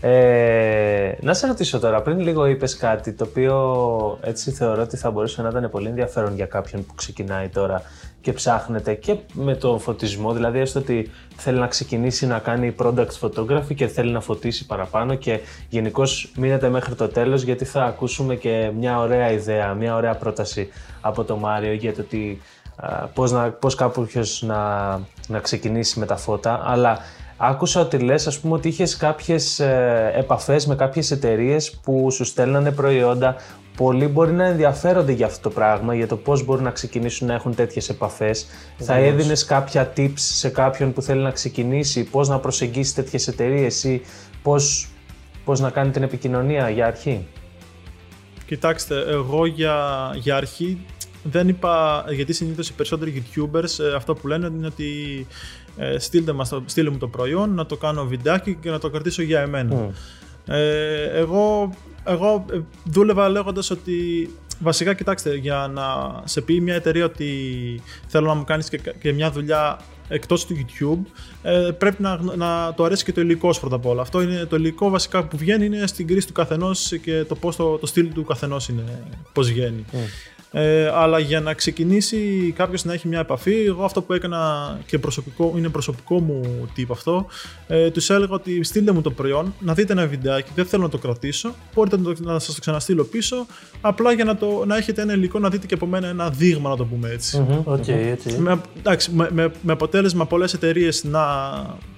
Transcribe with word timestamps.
Ε, 0.05 1.17
να 1.21 1.33
σε 1.33 1.47
ρωτήσω 1.47 1.79
τώρα, 1.79 2.01
πριν 2.01 2.19
λίγο 2.19 2.45
είπες 2.45 2.77
κάτι 2.77 3.13
το 3.13 3.23
οποίο 3.29 4.19
έτσι 4.21 4.51
θεωρώ 4.51 4.81
ότι 4.81 4.97
θα 4.97 5.11
μπορούσε 5.11 5.41
να 5.41 5.49
ήταν 5.49 5.69
πολύ 5.69 5.87
ενδιαφέρον 5.87 6.35
για 6.35 6.45
κάποιον 6.45 6.85
που 6.85 6.95
ξεκινάει 6.95 7.47
τώρα 7.47 7.81
και 8.23 8.33
ψάχνεται 8.33 8.93
και 8.93 9.15
με 9.33 9.55
το 9.55 9.79
φωτισμό, 9.79 10.33
δηλαδή 10.33 10.59
έστω 10.59 10.79
ότι 10.79 11.09
θέλει 11.35 11.59
να 11.59 11.67
ξεκινήσει 11.67 12.27
να 12.27 12.39
κάνει 12.39 12.75
product 12.79 13.19
photography 13.21 13.75
και 13.75 13.87
θέλει 13.87 14.11
να 14.11 14.21
φωτίσει 14.21 14.65
παραπάνω 14.65 15.15
και 15.15 15.39
γενικώς 15.69 16.31
μείνετε 16.37 16.69
μέχρι 16.69 16.95
το 16.95 17.07
τέλος 17.07 17.41
γιατί 17.41 17.65
θα 17.65 17.83
ακούσουμε 17.83 18.35
και 18.35 18.71
μια 18.77 18.99
ωραία 18.99 19.31
ιδέα, 19.31 19.73
μια 19.73 19.95
ωραία 19.95 20.15
πρόταση 20.15 20.69
από 21.01 21.23
το 21.23 21.35
Μάριο 21.35 21.73
για 21.73 21.93
το 21.93 22.01
ότι 22.01 22.41
α, 22.75 22.87
πώς, 22.87 23.31
να, 23.31 23.49
πώς 23.51 23.75
κάποιος 23.75 24.41
να, 24.41 24.91
να 25.27 25.39
ξεκινήσει 25.39 25.99
με 25.99 26.05
τα 26.05 26.15
φώτα, 26.15 26.61
αλλά 26.65 26.99
άκουσα 27.37 27.81
ότι 27.81 27.97
λες 27.97 28.27
ας 28.27 28.39
πούμε 28.39 28.53
ότι 28.53 28.67
είχες 28.67 28.97
κάποιες 28.97 29.59
ε, 29.59 30.11
επαφές 30.15 30.65
με 30.67 30.75
κάποιες 30.75 31.11
εταιρείες 31.11 31.71
που 31.71 32.11
σου 32.11 32.23
στέλνανε 32.23 32.71
προϊόντα 32.71 33.35
Πολλοί 33.77 34.07
μπορεί 34.07 34.31
να 34.31 34.45
ενδιαφέρονται 34.45 35.11
για 35.11 35.25
αυτό 35.25 35.49
το 35.49 35.55
πράγμα, 35.55 35.95
για 35.95 36.07
το 36.07 36.17
πώς 36.17 36.45
μπορούν 36.45 36.63
να 36.63 36.71
ξεκινήσουν 36.71 37.27
να 37.27 37.33
έχουν 37.33 37.55
τέτοιες 37.55 37.89
επαφές. 37.89 38.45
Θα 38.77 38.95
έδινες 38.95 39.45
κάποια 39.45 39.93
tips 39.97 40.11
σε 40.15 40.49
κάποιον 40.49 40.93
που 40.93 41.01
θέλει 41.01 41.21
να 41.21 41.31
ξεκινήσει, 41.31 42.03
πώς 42.03 42.27
να 42.27 42.39
προσεγγίσει 42.39 42.95
τέτοιες 42.95 43.27
εταιρείες 43.27 43.83
ή 43.83 44.01
πώς, 44.43 44.89
πώς 45.45 45.59
να 45.59 45.69
κάνει 45.69 45.91
την 45.91 46.03
επικοινωνία 46.03 46.69
για 46.69 46.85
αρχή; 46.85 47.27
Κοιτάξτε, 48.45 49.03
εγώ 49.07 49.45
για, 49.45 49.75
για 50.15 50.35
αρχή 50.35 50.85
δεν 51.23 51.47
είπα, 51.47 52.05
γιατί 52.09 52.33
συνήθως 52.33 52.69
οι 52.69 52.73
περισσότεροι 52.73 53.23
YouTubers 53.25 53.83
ε, 53.83 53.95
αυτό 53.95 54.13
που 54.13 54.27
λένε 54.27 54.47
είναι 54.47 54.67
ότι 54.67 55.27
ε, 55.77 55.99
στείλτε, 55.99 56.31
μας 56.31 56.49
το, 56.49 56.63
στείλτε 56.65 56.89
μου 56.89 56.97
το 56.97 57.07
προϊόν, 57.07 57.53
να 57.53 57.65
το 57.65 57.77
κάνω 57.77 58.05
βιντεάκι 58.05 58.57
και 58.61 58.69
να 58.69 58.79
το 58.79 58.89
κρατήσω 58.89 59.21
για 59.21 59.41
εμένα. 59.41 59.91
Ε, 60.45 61.03
εγώ 61.03 61.69
εγώ 62.05 62.45
ε, 62.51 62.59
δούλευα 62.83 63.29
λέγοντας 63.29 63.69
ότι 63.69 64.29
βασικά 64.59 64.93
κοιτάξτε 64.93 65.35
για 65.35 65.71
να 65.73 65.83
σε 66.23 66.41
πει 66.41 66.61
μια 66.61 66.75
εταιρεία 66.75 67.05
ότι 67.05 67.29
θέλω 68.07 68.27
να 68.27 68.33
μου 68.33 68.43
κάνεις 68.43 68.69
και, 68.69 68.79
και 69.01 69.13
μια 69.13 69.31
δουλειά 69.31 69.79
εκτός 70.07 70.45
του 70.45 70.55
YouTube 70.55 71.11
ε, 71.41 71.69
πρέπει 71.77 72.01
να, 72.01 72.19
να 72.35 72.73
το 72.73 72.83
αρέσει 72.83 73.03
και 73.03 73.11
το 73.11 73.21
υλικό 73.21 73.53
σου 73.53 73.59
πρώτα 73.59 73.75
απ' 73.75 73.85
όλα. 73.85 74.01
Αυτό 74.01 74.21
είναι 74.21 74.45
το 74.45 74.55
υλικό 74.55 74.89
βασικά 74.89 75.23
που 75.23 75.37
βγαίνει 75.37 75.65
είναι 75.65 75.87
στην 75.87 76.07
κρίση 76.07 76.27
του 76.27 76.33
καθενός 76.33 76.91
και 77.01 77.23
το 77.23 77.35
πώς 77.35 77.55
το, 77.55 77.77
το 77.77 77.85
στυλ 77.85 78.13
του 78.13 78.23
καθενός 78.23 78.67
είναι, 78.67 78.83
πώς 79.33 79.51
βγαίνει. 79.51 79.85
Ε, 80.55 80.87
αλλά 80.93 81.19
για 81.19 81.41
να 81.41 81.53
ξεκινήσει 81.53 82.53
κάποιος 82.55 82.85
να 82.85 82.93
έχει 82.93 83.07
μια 83.07 83.19
επαφή, 83.19 83.63
εγώ 83.65 83.83
αυτό 83.83 84.01
που 84.01 84.13
έκανα 84.13 84.77
και 84.85 84.99
προσωπικό, 84.99 85.53
είναι 85.57 85.69
προσωπικό 85.69 86.19
μου 86.19 86.67
τύπο 86.73 86.93
αυτό, 86.93 87.25
ε, 87.67 87.91
τους 87.91 88.09
έλεγα 88.09 88.33
ότι 88.33 88.63
στείλτε 88.63 88.91
μου 88.91 89.01
το 89.01 89.11
προϊόν, 89.11 89.53
να 89.59 89.73
δείτε 89.73 89.93
ένα 89.93 90.07
βιντεάκι, 90.07 90.51
δεν 90.55 90.65
θέλω 90.65 90.83
να 90.83 90.89
το 90.89 90.97
κρατήσω, 90.97 91.53
μπορείτε 91.73 91.97
να, 91.97 92.03
το, 92.03 92.13
να 92.23 92.39
σας 92.39 92.55
το 92.55 92.61
ξαναστείλω 92.61 93.03
πίσω, 93.03 93.45
απλά 93.81 94.11
για 94.11 94.23
να, 94.23 94.35
το, 94.35 94.63
να 94.65 94.77
έχετε 94.77 95.01
ένα 95.01 95.13
υλικό 95.13 95.39
να 95.39 95.49
δείτε 95.49 95.65
και 95.65 95.73
από 95.73 95.85
μένα 95.85 96.07
ένα 96.07 96.29
δείγμα, 96.29 96.69
να 96.69 96.75
το 96.75 96.85
πούμε 96.85 97.09
έτσι. 97.09 97.45
Οκ, 97.63 97.87
έτσι. 97.87 98.37
Με, 98.39 98.61
εντάξει, 98.77 99.11
με, 99.11 99.29
με, 99.31 99.51
με 99.61 99.71
αποτέλεσμα 99.71 100.25
πολλές 100.25 100.53
εταιρείες 100.53 101.03
να, 101.03 101.19
ε, 101.19 101.92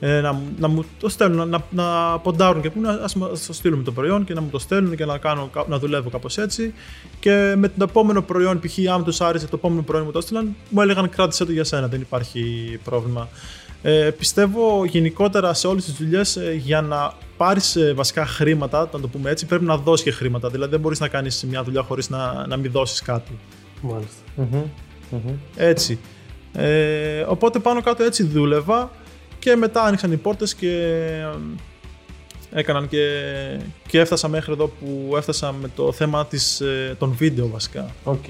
να, 0.00 0.40
να 0.58 0.68
μου 0.68 0.84
το 1.00 1.08
στέλνουν, 1.08 1.48
να, 1.48 1.64
να 1.70 2.18
ποντάρουν 2.18 2.62
και 2.62 2.70
πούνε 2.70 2.88
ας 2.88 3.14
μας 3.14 3.46
το 3.46 3.52
στείλουμε 3.52 3.82
το 3.82 3.92
προϊόν 3.92 4.24
και 4.24 4.34
να 4.34 4.40
μου 4.40 4.48
το 4.50 4.58
στέλνουν 4.58 4.96
και 4.96 5.04
να, 5.04 5.18
κάνω, 5.18 5.50
να 5.68 5.78
δουλεύω 5.78 6.10
κάπως 6.10 6.38
έτσι 6.38 6.74
και 7.20 7.54
με 7.56 7.68
το 7.68 7.84
επόμενο 7.88 8.22
προϊόν, 8.22 8.60
π.χ. 8.60 8.78
αν 8.92 9.04
τους 9.04 9.20
άρεσε 9.20 9.46
το 9.46 9.56
επόμενο 9.56 9.82
προϊόν 9.82 10.04
μου 10.06 10.12
το 10.12 10.18
έστειλαν, 10.18 10.56
μου 10.70 10.80
έλεγαν 10.80 11.08
κράτησε 11.08 11.44
το 11.44 11.52
για 11.52 11.64
σένα, 11.64 11.88
δεν 11.88 12.00
υπάρχει 12.00 12.78
πρόβλημα. 12.84 13.28
Ε, 13.82 14.10
πιστεύω 14.18 14.84
γενικότερα 14.84 15.54
σε 15.54 15.66
όλες 15.66 15.84
τις 15.84 15.94
δουλειές 15.94 16.36
ε, 16.36 16.52
για 16.52 16.80
να 16.80 17.12
πάρεις 17.36 17.76
ε, 17.76 17.92
βασικά 17.92 18.26
χρήματα, 18.26 18.88
να 18.92 19.00
το 19.00 19.08
πούμε 19.08 19.30
έτσι, 19.30 19.46
πρέπει 19.46 19.64
να 19.64 19.76
δώσεις 19.76 20.04
και 20.04 20.10
χρήματα. 20.10 20.48
Δηλαδή 20.48 20.70
δεν 20.70 20.80
μπορείς 20.80 21.00
να 21.00 21.08
κάνεις 21.08 21.44
μια 21.48 21.62
δουλειά 21.62 21.82
χωρίς 21.82 22.10
να, 22.10 22.46
να 22.46 22.56
μην 22.56 22.70
δώσεις 22.70 23.02
κάτι. 23.02 23.38
Μάλιστα. 23.80 24.22
Έτσι. 25.56 25.98
Ε, 26.52 27.20
οπότε 27.28 27.58
πάνω 27.58 27.82
κάτω 27.82 28.02
έτσι 28.02 28.22
δούλευα 28.22 28.90
και 29.48 29.56
μετά 29.56 29.82
άνοιξαν 29.82 30.12
οι 30.12 30.16
πόρτες 30.16 30.54
και 30.54 30.70
ε, 32.52 32.58
έκαναν 32.58 32.88
και, 32.88 33.08
και 33.86 34.00
έφτασα 34.00 34.28
μέχρι 34.28 34.52
εδώ 34.52 34.66
που 34.66 35.16
έφτασα 35.16 35.52
με 35.52 35.68
το 35.76 35.92
θέμα 35.92 36.26
της, 36.26 36.60
ε, 36.60 36.96
των 36.98 37.12
βίντεο 37.12 37.48
βασικά. 37.48 37.90
Οκ. 38.04 38.24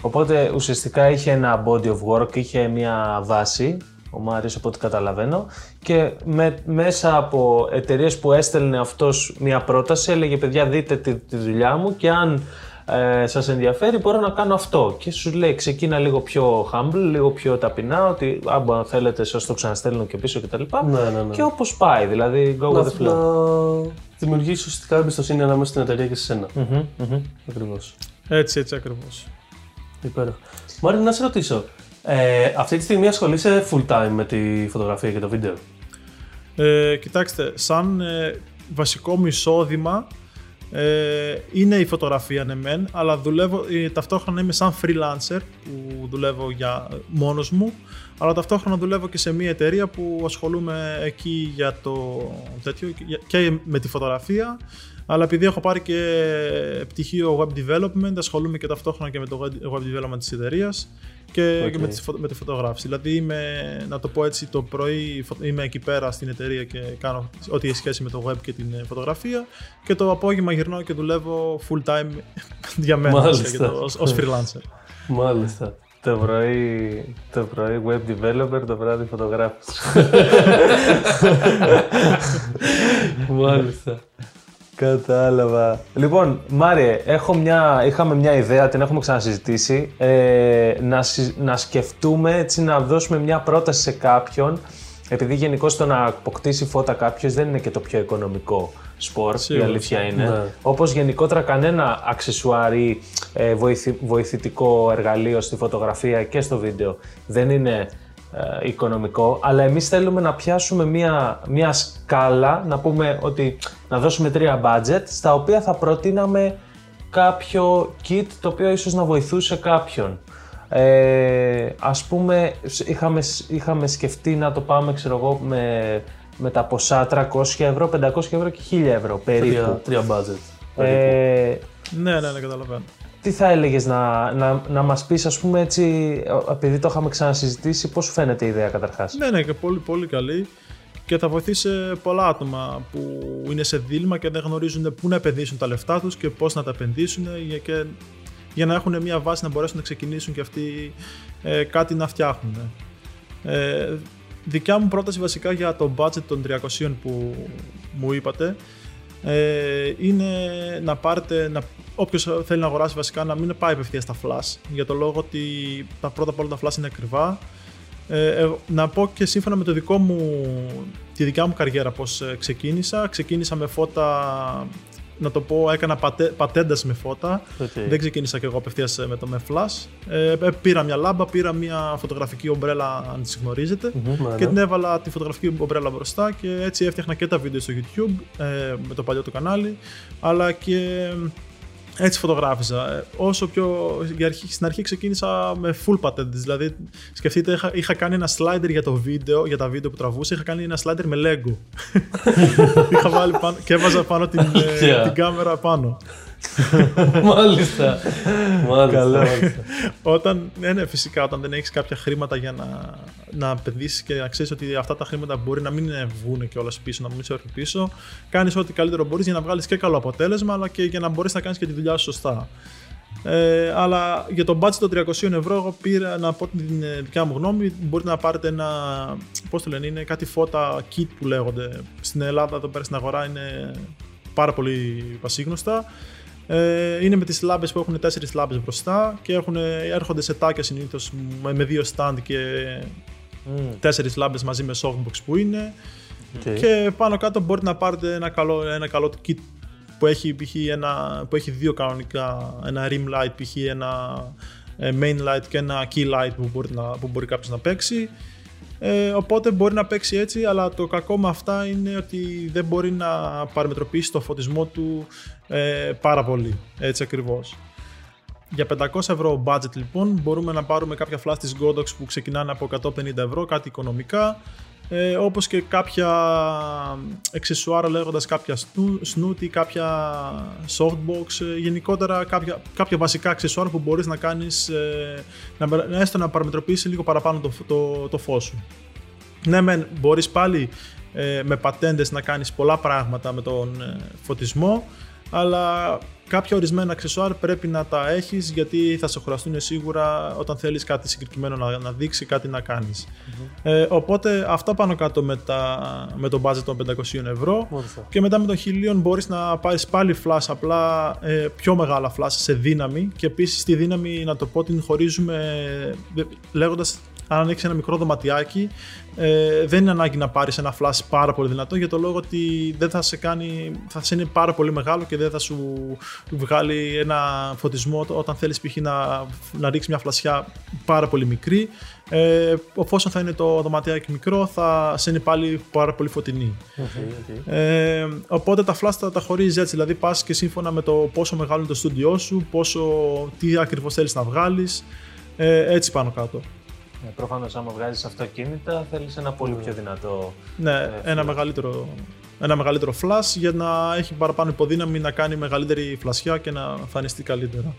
Οπότε 0.00 0.52
ουσιαστικά 0.54 1.10
είχε 1.10 1.30
ένα 1.30 1.64
body 1.66 1.86
of 1.86 1.98
work, 2.08 2.36
είχε 2.36 2.68
μια 2.68 3.20
βάση, 3.24 3.76
ο 4.10 4.18
Μάριος 4.18 4.56
από 4.56 4.68
ό,τι 4.68 4.78
καταλαβαίνω, 4.78 5.46
και 5.82 6.12
με, 6.24 6.58
μέσα 6.66 7.16
από 7.16 7.68
εταιρείες 7.72 8.18
που 8.18 8.32
έστελνε 8.32 8.78
αυτός 8.78 9.36
μια 9.38 9.60
πρόταση, 9.60 10.12
έλεγε 10.12 10.36
παιδιά 10.36 10.66
δείτε 10.66 10.96
τη, 10.96 11.16
τη 11.16 11.36
δουλειά 11.36 11.76
μου 11.76 11.96
και 11.96 12.10
αν 12.10 12.42
ε, 12.90 13.26
σας 13.26 13.48
ενδιαφέρει 13.48 13.98
μπορώ 13.98 14.20
να 14.20 14.30
κάνω 14.30 14.54
αυτό. 14.54 14.96
Και 14.98 15.10
σου 15.10 15.32
λέει 15.32 15.54
ξεκίνα 15.54 15.98
λίγο 15.98 16.20
πιο 16.20 16.70
humble, 16.72 16.94
λίγο 17.10 17.30
πιο 17.30 17.56
ταπεινά, 17.56 18.08
ότι 18.08 18.40
αν 18.46 18.84
θέλετε 18.84 19.24
σας 19.24 19.46
το 19.46 19.54
ξαναστέλνω 19.54 20.04
και 20.04 20.16
πίσω 20.16 20.40
κτλ. 20.40 20.62
Ναι, 20.86 21.00
ναι, 21.00 21.22
ναι. 21.22 21.34
Και 21.34 21.42
όπως 21.42 21.76
πάει, 21.76 22.06
δηλαδή 22.06 22.58
go 22.60 22.66
with 22.66 22.84
the 22.84 22.92
Να, 22.98 23.10
flow. 23.10 23.82
να 23.82 23.90
δημιουργήσει 24.18 24.52
ουσιαστικά 24.66 24.96
εμπιστοσύνη 24.96 25.42
ανάμεσα 25.42 25.70
στην 25.70 25.82
εταιρεία 25.82 26.06
και 26.06 26.14
σε 26.14 26.24
σένα. 26.24 26.46
Μμμ, 26.54 26.84
μμμ. 26.96 27.22
Ακριβώς. 27.48 27.94
Έτσι, 28.28 28.60
έτσι 28.60 28.74
ακριβώς. 28.74 29.26
Υπέροχα. 30.02 30.36
Μάριν, 30.80 31.02
να 31.02 31.12
σε 31.12 31.22
ρωτήσω. 31.22 31.64
Ε, 32.02 32.52
αυτή 32.56 32.76
τη 32.76 32.82
στιγμή 32.82 33.08
ασχολείσαι 33.08 33.64
full 33.70 33.84
time 33.86 34.08
με 34.10 34.24
τη 34.24 34.68
φωτογραφία 34.70 35.12
και 35.12 35.18
το 35.18 35.28
βίντεο; 35.28 35.54
Ε, 36.56 36.96
κοιτάξτε, 36.96 37.52
σαν 37.54 38.00
ε, 38.00 38.40
βασικό 38.74 39.16
μου 39.16 39.26
εισόδημα 39.26 40.06
ε, 40.70 41.38
είναι 41.52 41.76
η 41.76 41.84
φωτογραφία 41.84 42.44
ναι 42.44 42.54
μεν, 42.54 42.88
αλλά 42.92 43.18
δουλεύω, 43.18 43.64
ε, 43.70 43.90
ταυτόχρονα 43.90 44.40
είμαι 44.40 44.52
σαν 44.52 44.74
freelancer 44.82 45.38
που 45.64 46.06
δουλεύω 46.10 46.50
για 46.50 46.88
μόνος 47.06 47.50
μου, 47.50 47.72
αλλά 48.18 48.32
ταυτόχρονα 48.32 48.76
δουλεύω 48.76 49.08
και 49.08 49.18
σε 49.18 49.32
μια 49.32 49.48
εταιρεία 49.48 49.86
που 49.86 50.22
ασχολούμαι 50.24 50.98
εκεί 51.04 51.52
για 51.54 51.78
το 51.82 52.20
τέτοιο 52.62 52.92
και 53.26 53.58
με 53.64 53.78
τη 53.78 53.88
φωτογραφία, 53.88 54.58
αλλά 55.06 55.24
επειδή 55.24 55.44
έχω 55.44 55.60
πάρει 55.60 55.80
και 55.80 56.00
πτυχίο 56.88 57.38
web 57.38 57.58
development, 57.58 58.12
ασχολούμαι 58.16 58.58
και 58.58 58.66
ταυτόχρονα 58.66 59.10
και 59.10 59.18
με 59.18 59.26
το 59.26 59.50
web 59.72 59.76
development 59.76 60.18
της 60.18 60.32
εταιρείας 60.32 60.88
και, 61.32 61.62
Οκ. 61.64 61.70
και 61.70 61.78
με, 61.78 61.86
τη, 61.88 62.02
φω- 62.02 62.18
με 62.18 62.28
τη 62.28 62.34
φωτογράφηση. 62.34 62.86
Δηλαδή 62.86 63.14
είμαι, 63.16 63.40
να 63.88 63.98
το 64.00 64.08
πω 64.08 64.24
έτσι, 64.24 64.46
το 64.46 64.62
πρωί 64.62 65.22
φω- 65.26 65.44
είμαι 65.44 65.62
εκεί 65.62 65.78
πέρα 65.78 66.10
στην 66.10 66.28
εταιρεία 66.28 66.64
και 66.64 66.78
κάνω 66.98 67.30
ό,τι 67.48 67.68
έχει 67.68 67.76
σχέση 67.76 68.02
με 68.02 68.10
το 68.10 68.22
web 68.26 68.36
και 68.42 68.52
την 68.52 68.66
ε, 68.74 68.84
φωτογραφία 68.88 69.46
και 69.86 69.94
το 69.94 70.10
απόγευμα 70.10 70.52
γυρνάω 70.52 70.82
και 70.82 70.92
δουλεύω 70.92 71.60
full 71.68 71.82
time 71.90 72.06
για 72.86 72.96
μένα 72.96 73.20
Μάλιστα. 73.20 73.42
βασικά, 73.42 73.64
και 73.64 73.70
το- 73.72 73.82
ως, 73.82 73.96
ως 73.96 74.14
freelancer. 74.14 74.60
Μάλιστα. 75.08 75.74
Το 76.02 76.16
πρωί, 76.16 77.14
το 77.32 77.44
πρωί 77.54 77.82
web 77.86 78.00
developer, 78.10 78.62
το 78.66 78.76
βράδυ 78.76 79.04
φωτογράφος. 79.04 79.66
Μάλιστα. 83.28 84.00
Κατάλαβα. 84.78 85.80
Λοιπόν, 85.94 86.40
Μάριε, 86.48 87.00
έχω 87.04 87.34
μια, 87.34 87.82
είχαμε 87.86 88.14
μια 88.14 88.34
ιδέα, 88.34 88.68
την 88.68 88.80
έχουμε 88.80 89.00
ξανασυζητήσει. 89.00 89.92
Ε, 89.98 90.74
να, 90.80 91.04
να 91.38 91.56
σκεφτούμε, 91.56 92.36
έτσι, 92.36 92.62
να 92.62 92.80
δώσουμε 92.80 93.18
μια 93.18 93.40
πρόταση 93.40 93.82
σε 93.82 93.92
κάποιον. 93.92 94.60
Επειδή 95.08 95.34
γενικώς 95.34 95.76
το 95.76 95.86
να 95.86 96.06
αποκτήσει 96.06 96.64
φώτα 96.64 96.92
κάποιος 96.92 97.34
δεν 97.34 97.48
είναι 97.48 97.58
και 97.58 97.70
το 97.70 97.80
πιο 97.80 97.98
οικονομικό 97.98 98.72
σπορ, 98.96 99.34
η 99.48 99.62
αλήθεια 99.62 100.00
είναι. 100.02 100.22
Ναι. 100.22 100.42
Όπως 100.62 100.92
γενικότερα 100.92 101.40
κανένα 101.40 102.02
αξεσουάρι 102.04 103.02
ε, 103.32 103.54
βοηθητικό 104.00 104.90
εργαλείο 104.92 105.40
στη 105.40 105.56
φωτογραφία 105.56 106.24
και 106.24 106.40
στο 106.40 106.58
βίντεο 106.58 106.96
δεν 107.26 107.50
είναι 107.50 107.88
ε, 108.32 108.68
οικονομικό, 108.68 109.38
αλλά 109.42 109.62
εμείς 109.62 109.88
θέλουμε 109.88 110.20
να 110.20 110.34
πιάσουμε 110.34 110.84
μία, 110.84 111.40
μία 111.48 111.72
σκάλα, 111.72 112.64
να 112.66 112.78
πούμε 112.78 113.18
ότι 113.22 113.58
να 113.88 113.98
δώσουμε 113.98 114.30
τρία 114.30 114.60
budget, 114.64 115.02
στα 115.04 115.34
οποία 115.34 115.60
θα 115.60 115.74
προτείναμε 115.74 116.56
κάποιο 117.10 117.94
kit 118.08 118.26
το 118.40 118.48
οποίο 118.48 118.70
ίσως 118.70 118.94
να 118.94 119.04
βοηθούσε 119.04 119.56
κάποιον. 119.56 120.18
Ε, 120.68 121.68
ας 121.80 122.04
πούμε, 122.04 122.52
είχαμε, 122.86 123.22
είχαμε 123.48 123.86
σκεφτεί 123.86 124.34
να 124.34 124.52
το 124.52 124.60
πάμε, 124.60 124.92
ξέρω 124.92 125.16
εγώ, 125.16 125.40
με, 125.42 126.02
με 126.36 126.50
τα 126.50 126.64
ποσά 126.64 127.06
300 127.10 127.42
ευρώ, 127.58 127.90
500 127.94 128.16
ευρώ 128.16 128.48
και 128.48 128.60
1000 128.70 128.84
ευρώ 128.84 129.20
περίπου. 129.24 129.80
Τρία, 129.84 130.04
budget. 130.08 130.82
Ε, 130.84 131.56
ναι, 131.90 132.20
ναι, 132.20 132.32
ναι, 132.32 132.40
καταλαβαίνω 132.40 132.82
τι 133.22 133.30
θα 133.30 133.50
έλεγες 133.50 133.86
να, 133.86 134.32
να, 134.32 134.62
να 134.68 134.82
μας 134.82 135.06
πεις, 135.06 135.26
ας 135.26 135.38
πούμε 135.38 135.60
έτσι, 135.60 135.84
επειδή 136.50 136.78
το 136.78 136.88
είχαμε 136.88 137.08
ξανασυζητήσει, 137.08 137.88
πώς 137.88 138.04
σου 138.04 138.12
φαίνεται 138.12 138.44
η 138.44 138.48
ιδέα 138.48 138.68
καταρχάς; 138.68 139.14
Ναι, 139.14 139.30
ναι, 139.30 139.42
και 139.42 139.54
πολύ, 139.54 139.78
πολύ 139.78 140.06
καλή 140.06 140.48
και 141.08 141.18
θα 141.18 141.28
βοηθήσει 141.28 141.68
πολλά 142.02 142.26
άτομα 142.28 142.82
που 142.92 143.20
είναι 143.50 143.62
σε 143.62 143.78
δίλημα 143.78 144.18
και 144.18 144.30
δεν 144.30 144.42
γνωρίζουν 144.44 144.94
πού 144.94 145.08
να 145.08 145.16
επενδύσουν 145.16 145.58
τα 145.58 145.66
λεφτά 145.66 146.00
τους 146.00 146.16
και 146.16 146.30
πώς 146.30 146.54
να 146.54 146.62
τα 146.62 146.70
επενδύσουν 146.70 147.26
και 147.62 147.84
για 148.54 148.66
να 148.66 148.74
έχουν 148.74 149.02
μια 149.02 149.18
βάση 149.18 149.44
να 149.44 149.50
μπορέσουν 149.50 149.76
να 149.76 149.82
ξεκινήσουν 149.82 150.34
και 150.34 150.40
αυτοί 150.40 150.94
ε, 151.42 151.64
κάτι 151.64 151.94
να 151.94 152.08
φτιάχνουν. 152.08 152.72
Ε, 153.44 153.94
δικιά 154.44 154.78
μου 154.78 154.88
πρόταση 154.88 155.20
βασικά 155.20 155.52
για 155.52 155.76
το 155.76 155.90
budget 155.96 156.22
των 156.28 156.44
300 156.78 156.90
που 157.02 157.34
μου 157.92 158.12
είπατε 158.12 158.56
ε, 159.22 159.94
είναι 159.98 160.26
να 160.82 160.96
πάρετε, 160.96 161.48
να, 161.48 161.60
όποιος 161.94 162.28
θέλει 162.44 162.60
να 162.60 162.66
αγοράσει 162.66 162.94
βασικά 162.94 163.24
να 163.24 163.34
μην 163.34 163.54
πάει 163.58 163.72
απευθείας 163.72 164.02
στα 164.02 164.14
flash 164.22 164.56
για 164.72 164.86
το 164.86 164.94
λόγο 164.94 165.18
ότι 165.18 165.40
τα 166.00 166.10
πρώτα 166.10 166.30
απ' 166.30 166.38
όλα 166.38 166.48
τα 166.48 166.58
flash 166.62 166.76
είναι 166.78 166.86
ακριβά. 166.86 167.38
Ε, 168.08 168.28
ε, 168.28 168.50
να 168.66 168.88
πω 168.88 169.10
και 169.14 169.26
σύμφωνα 169.26 169.56
με 169.56 169.64
το 169.64 169.72
δικό 169.72 169.98
μου, 169.98 170.44
τη 171.14 171.24
δικιά 171.24 171.46
μου 171.46 171.52
καριέρα 171.52 171.90
πώς 171.90 172.20
ε, 172.20 172.36
ξεκίνησα. 172.38 173.06
Ξεκίνησα 173.06 173.56
με 173.56 173.66
φώτα 173.66 174.66
να 175.18 175.30
το 175.30 175.40
πω, 175.40 175.70
έκανα 175.70 175.96
πατέ, 175.96 176.24
πατέντας 176.24 176.84
με 176.84 176.92
φώτα. 176.92 177.42
Δεν 177.88 177.98
ξεκίνησα 177.98 178.38
και 178.38 178.46
εγώ 178.46 178.58
απευθείας 178.58 179.06
με 179.08 179.16
το 179.16 179.26
με 179.26 179.40
flash. 179.48 179.86
Ε, 180.08 180.36
πήρα 180.62 180.82
μια 180.82 180.96
λάμπα, 180.96 181.26
πήρα 181.26 181.52
μια 181.52 181.94
φωτογραφική 181.98 182.48
ομπρέλα, 182.48 182.96
αν 182.96 183.22
τη 183.22 183.38
γνωριζετε 183.42 183.92
και 184.36 184.46
την 184.46 184.56
έβαλα 184.56 185.00
τη 185.00 185.10
φωτογραφική 185.10 185.54
ομπρέλα 185.58 185.90
μπροστά 185.90 186.32
και 186.40 186.58
έτσι 186.62 186.84
έφτιαχνα 186.84 187.14
και 187.14 187.26
τα 187.26 187.38
βίντεο 187.38 187.60
στο 187.60 187.72
YouTube 187.76 188.42
ε, 188.44 188.74
με 188.88 188.94
το 188.94 189.02
παλιό 189.02 189.22
του 189.22 189.30
κανάλι, 189.30 189.78
αλλά 190.20 190.52
και 190.52 191.10
έτσι 191.98 192.18
φωτογράφιζα. 192.18 192.92
Ε, 192.92 193.04
όσο 193.16 193.48
πιο. 193.48 193.96
στην 194.48 194.66
αρχή 194.66 194.82
ξεκίνησα 194.82 195.54
με 195.58 195.74
full 195.86 196.00
patentes. 196.00 196.26
Δηλαδή, 196.32 196.76
σκεφτείτε, 197.12 197.52
είχα, 197.52 197.70
είχα 197.74 197.94
κάνει 197.94 198.14
ένα 198.14 198.28
slider 198.36 198.68
για 198.68 198.82
το 198.82 198.92
βίντεο, 198.92 199.46
για 199.46 199.56
τα 199.56 199.68
βίντεο 199.68 199.90
που 199.90 199.96
τραβούσα. 199.96 200.34
Είχα 200.34 200.42
κάνει 200.44 200.62
ένα 200.62 200.78
slider 200.84 201.04
με 201.04 201.16
Lego. 201.24 201.52
είχα 202.92 203.08
βάλει 203.08 203.32
πάνω 203.40 203.56
και 203.64 203.74
έβαζα 203.74 204.02
πάνω 204.02 204.28
την, 204.28 204.40
ε, 204.80 205.02
την 205.02 205.12
κάμερα 205.12 205.56
πάνω. 205.56 205.96
μάλιστα. 207.34 207.98
μάλιστα. 208.66 209.62
όταν, 210.02 210.50
ναι, 210.60 210.72
ναι, 210.72 210.86
φυσικά 210.86 211.22
όταν 211.22 211.40
δεν 211.40 211.52
έχεις 211.52 211.70
κάποια 211.70 211.96
χρήματα 211.96 212.36
για 212.36 212.52
να, 212.52 212.94
να 213.30 213.50
επενδύσεις 213.50 214.02
και 214.02 214.14
να 214.14 214.28
ξέρεις 214.28 214.50
ότι 214.52 214.74
αυτά 214.74 214.96
τα 214.96 215.04
χρήματα 215.04 215.36
μπορεί 215.36 215.62
να 215.62 215.70
μην 215.70 215.90
βγουν 216.22 216.48
και 216.48 216.58
όλα 216.58 216.70
πίσω, 216.84 217.02
να 217.08 217.14
μην 217.14 217.24
σε 217.24 217.32
έρθουν 217.32 217.50
πίσω, 217.54 217.90
κάνεις 218.30 218.56
ό,τι 218.56 218.72
καλύτερο 218.72 219.04
μπορείς 219.04 219.24
για 219.24 219.34
να 219.34 219.40
βγάλεις 219.40 219.66
και 219.66 219.76
καλό 219.76 219.96
αποτέλεσμα, 219.96 220.52
αλλά 220.52 220.68
και 220.68 220.82
για 220.82 221.00
να 221.00 221.08
μπορείς 221.08 221.34
να 221.34 221.40
κάνεις 221.40 221.58
και 221.58 221.66
τη 221.66 221.72
δουλειά 221.72 221.96
σου 221.96 222.04
σωστά. 222.04 222.48
Ε, 223.22 223.72
αλλά 223.76 224.26
για 224.30 224.44
το 224.44 224.58
budget 224.60 224.74
των 224.78 224.90
300 224.92 225.32
ευρώ, 225.32 225.54
εγώ 225.54 225.76
πήρα 225.82 226.18
να 226.18 226.32
πω 226.32 226.46
την 226.46 226.82
ε, 226.82 227.00
δικιά 227.00 227.24
μου 227.24 227.36
γνώμη. 227.36 227.72
Μπορείτε 227.80 228.10
να 228.10 228.16
πάρετε 228.16 228.48
ένα. 228.48 228.68
Πώς 229.50 229.62
το 229.62 229.70
λένε, 229.70 229.86
είναι 229.86 230.02
κάτι 230.02 230.24
φώτα 230.24 230.82
kit 230.96 231.06
που 231.18 231.26
λέγονται. 231.26 231.80
Στην 232.00 232.20
Ελλάδα, 232.20 232.56
εδώ 232.56 232.68
πέρα 232.68 232.84
στην 232.84 232.96
αγορά, 232.96 233.24
είναι 233.24 233.70
πάρα 234.34 234.52
πολύ 234.52 235.04
πασίγνωστα. 235.20 235.84
Ε, 236.50 237.04
είναι 237.04 237.16
με 237.16 237.24
τις 237.24 237.42
λάμπες 237.42 237.72
που 237.72 237.78
έχουν 237.78 238.00
τέσσερις 238.00 238.34
λάμπες 238.34 238.60
μπροστά 238.62 239.18
και 239.22 239.32
έχουν, 239.32 239.56
έρχονται 239.92 240.20
σε 240.20 240.34
τάκια 240.34 240.62
συνήθως 240.62 241.12
με 241.42 241.64
δύο 241.64 241.82
stand 241.96 242.14
και 242.22 242.36
mm. 243.46 243.74
τέσσερις 243.80 244.16
λάμπες 244.16 244.42
μαζί 244.44 244.62
με 244.62 244.72
softbox 244.80 245.12
που 245.24 245.36
είναι 245.36 245.72
και 246.54 246.90
πάνω 246.96 247.16
κάτω 247.16 247.40
μπορείτε 247.40 247.66
να 247.66 247.76
πάρετε 247.76 248.14
ένα 248.14 248.28
καλό, 248.28 248.68
ένα 248.68 248.88
καλό 248.88 249.12
kit 249.28 249.36
που 249.98 250.06
έχει, 250.06 250.34
π.χ. 250.34 250.54
ένα, 250.54 251.24
που 251.30 251.36
έχει 251.36 251.50
δύο 251.50 251.72
κανονικά, 251.72 252.54
ένα 252.66 252.88
rim 252.90 253.04
light, 253.14 253.30
π.χ. 253.36 253.56
ένα 253.56 254.22
ε, 254.76 254.92
main 255.00 255.16
light 255.16 255.42
και 255.48 255.58
ένα 255.58 255.88
key 255.94 256.14
light 256.14 256.30
που 256.36 256.50
μπορεί, 256.52 256.68
να, 256.72 256.82
που 256.82 257.08
μπορεί 257.08 257.26
κάποιος 257.26 257.48
να 257.48 257.58
παίξει 257.58 258.08
ε, 258.78 259.10
οπότε 259.10 259.50
μπορεί 259.50 259.74
να 259.74 259.86
παίξει 259.86 260.16
έτσι, 260.16 260.44
αλλά 260.44 260.68
το 260.68 260.86
κακό 260.86 261.18
με 261.18 261.28
αυτά 261.28 261.66
είναι 261.66 261.96
ότι 261.96 262.50
δεν 262.52 262.64
μπορεί 262.64 262.90
να 262.90 263.08
παραμετροποιήσει 263.46 264.12
το 264.12 264.20
φωτισμό 264.20 264.64
του 264.64 265.06
ε, 265.48 265.92
πάρα 266.00 266.24
πολύ. 266.24 266.58
Έτσι 266.78 267.02
ακριβώς. 267.02 267.56
Για 268.50 268.66
500 268.78 268.94
ευρώ 268.94 269.42
budget 269.46 269.74
λοιπόν 269.74 270.20
μπορούμε 270.22 270.52
να 270.52 270.64
πάρουμε 270.64 270.94
κάποια 270.94 271.20
flash 271.24 271.38
της 271.38 271.56
Godox 271.60 271.94
που 271.98 272.04
ξεκινάνε 272.06 272.50
από 272.50 272.68
150 272.82 273.16
ευρώ, 273.16 273.44
κάτι 273.44 273.68
οικονομικά 273.68 274.40
ε, 274.88 275.16
όπως 275.16 275.46
και 275.46 275.60
κάποια 275.60 276.08
εξισουάρα 277.30 277.88
λέγοντας 277.88 278.26
κάποια 278.26 278.56
snoot 279.14 279.34
ή 279.38 279.48
κάποια 279.48 279.86
softbox, 280.78 281.40
ε, 281.40 281.58
γενικότερα 281.58 282.24
κάποια, 282.24 282.60
κάποια 282.74 282.96
βασικά 282.96 283.30
εξισουάρα 283.30 283.70
που 283.70 283.78
μπορείς 283.78 284.06
να 284.06 284.16
κάνεις, 284.16 284.68
ε, 284.68 285.24
να, 285.58 285.98
έστω 285.98 286.18
να 286.18 286.28
παραμετροποιήσεις 286.28 286.90
λίγο 286.90 287.02
παραπάνω 287.02 287.40
το, 287.40 287.50
το, 287.66 288.08
το 288.08 288.18
φως 288.18 288.44
σου. 288.44 288.64
Ναι, 289.46 289.60
μεν, 289.60 289.86
μπορείς 290.00 290.28
πάλι 290.28 290.68
ε, 291.14 291.42
με 291.44 291.56
πατέντες 291.56 292.12
να 292.12 292.20
κάνεις 292.20 292.52
πολλά 292.52 292.78
πράγματα 292.78 293.32
με 293.32 293.42
τον 293.42 293.80
ε, 293.80 293.96
φωτισμό, 294.22 294.88
αλλά 295.30 295.98
κάποια 296.28 296.56
ορισμένα 296.56 296.92
αξεσουάρ 296.92 297.34
πρέπει 297.34 297.66
να 297.66 297.84
τα 297.84 298.10
έχεις 298.10 298.50
γιατί 298.50 298.96
θα 299.00 299.06
σε 299.06 299.18
χωραστούν 299.18 299.60
σίγουρα 299.60 300.34
όταν 300.34 300.56
θέλεις 300.56 300.84
κάτι 300.84 301.08
συγκεκριμένο 301.08 301.56
να, 301.56 301.78
να 301.78 301.92
δείξει, 301.92 302.26
κάτι 302.26 302.48
να 302.48 302.60
κανεις 302.60 303.06
Ε, 303.62 303.86
οπότε 303.88 304.46
αυτό 304.48 304.74
πάνω 304.74 304.94
κάτω 304.94 305.22
με, 305.22 305.36
τα, 305.36 305.80
με 306.16 306.28
το 306.28 306.40
budget 306.42 306.62
των 306.64 306.76
500 306.86 307.24
ευρώ. 307.24 307.68
Και 308.08 308.20
μετά 308.20 308.38
με 308.38 308.46
τον 308.46 308.56
1000 308.56 308.94
μπορείς 308.94 309.28
να 309.28 309.56
πάρεις 309.56 309.86
πάλι 309.86 310.16
flash 310.24 310.46
απλά 310.48 311.14
ε, 311.20 311.48
πιο 311.56 311.74
μεγάλα 311.74 312.14
flash 312.18 312.26
σε 312.28 312.52
δύναμη. 312.52 313.08
Και 313.16 313.26
επίσης 313.26 313.64
τη 313.64 313.74
δύναμη 313.74 314.24
να 314.24 314.36
το 314.36 314.46
πω 314.46 314.64
την 314.64 314.82
χωρίζουμε 314.82 315.64
λέγοντας 316.52 316.98
αν 317.28 317.48
έχει 317.48 317.66
ένα 317.66 317.74
μικρό 317.74 317.96
δωματιάκι, 317.96 318.68
ε, 319.16 319.66
δεν 319.66 319.80
είναι 319.80 319.90
ανάγκη 319.90 320.16
να 320.16 320.28
πάρεις 320.28 320.58
ένα 320.58 320.74
flash 320.80 320.98
πάρα 321.08 321.32
πολύ 321.32 321.48
δυνατό 321.48 321.76
για 321.76 321.88
το 321.88 321.98
λόγο 321.98 322.16
ότι 322.16 322.74
δεν 322.78 322.90
θα 322.90 323.02
σε 323.02 323.16
κάνει, 323.16 323.72
θα 323.88 324.02
σε 324.02 324.14
είναι 324.14 324.24
πάρα 324.24 324.54
πολύ 324.54 324.72
μεγάλο 324.72 325.04
και 325.04 325.16
δεν 325.16 325.30
θα 325.30 325.38
σου 325.38 325.58
βγάλει 326.30 326.96
ένα 326.98 327.18
φωτισμό 327.56 328.06
όταν 328.08 328.34
θέλεις 328.34 328.60
π.χ. 328.60 328.76
να, 328.76 329.26
να 329.52 329.70
ρίξεις 329.70 329.88
μια 329.88 329.98
φλασιά 329.98 330.46
πάρα 330.84 331.08
πολύ 331.08 331.26
μικρή. 331.26 331.68
Ε, 332.10 332.54
εφόσον 332.80 333.12
θα 333.12 333.20
είναι 333.20 333.32
το 333.32 333.62
δωματιάκι 333.62 334.12
μικρό, 334.12 334.46
θα 334.46 334.94
σε 334.96 335.10
είναι 335.10 335.18
πάλι 335.18 335.60
πάρα 335.72 335.94
πολύ 335.94 336.08
φωτεινή. 336.08 336.56
Okay, 336.76 337.52
Ε, 337.52 338.06
οπότε 338.28 338.64
τα 338.64 338.76
flash 338.80 338.96
θα 338.98 339.10
τα 339.10 339.20
χωρίζεις 339.20 339.56
έτσι, 339.56 339.70
δηλαδή 339.74 339.94
πας 339.94 340.24
και 340.24 340.32
σύμφωνα 340.32 340.70
με 340.70 340.82
το 340.82 340.92
πόσο 340.92 341.36
μεγάλο 341.36 341.58
είναι 341.58 341.68
το 341.68 341.74
στούντιό 341.74 342.18
σου, 342.18 342.46
πόσο, 342.50 342.82
τι 343.38 343.56
ακριβώς 343.56 343.94
θέλεις 343.94 344.14
να 344.14 344.22
βγάλεις. 344.22 344.84
Ε, 345.36 345.74
έτσι 345.74 345.92
πάνω 345.92 346.10
κάτω. 346.10 346.40
Ε, 347.06 347.10
Προφανώς, 347.16 347.56
άμα 347.56 347.72
βγάζεις 347.72 348.04
αυτοκίνητα, 348.04 348.86
θέλεις 348.90 349.16
ένα 349.16 349.32
πολύ 349.32 349.54
πιο 349.54 349.72
δυνατό. 349.72 350.32
Ναι, 350.56 350.72
ε, 350.72 351.10
ένα, 351.10 351.24
μεγαλύτερο, 351.24 351.88
ένα 352.40 352.56
μεγαλύτερο 352.56 352.94
flash 353.02 353.34
για 353.34 353.52
να 353.52 353.96
έχει 353.96 354.14
παραπάνω 354.14 354.50
υποδύναμη, 354.50 354.98
να 354.98 355.10
κάνει 355.10 355.36
μεγαλύτερη 355.36 355.98
φλασιά 356.00 356.38
και 356.38 356.50
να 356.50 356.76
εμφανιστεί 356.78 357.22
καλύτερα. 357.22 357.74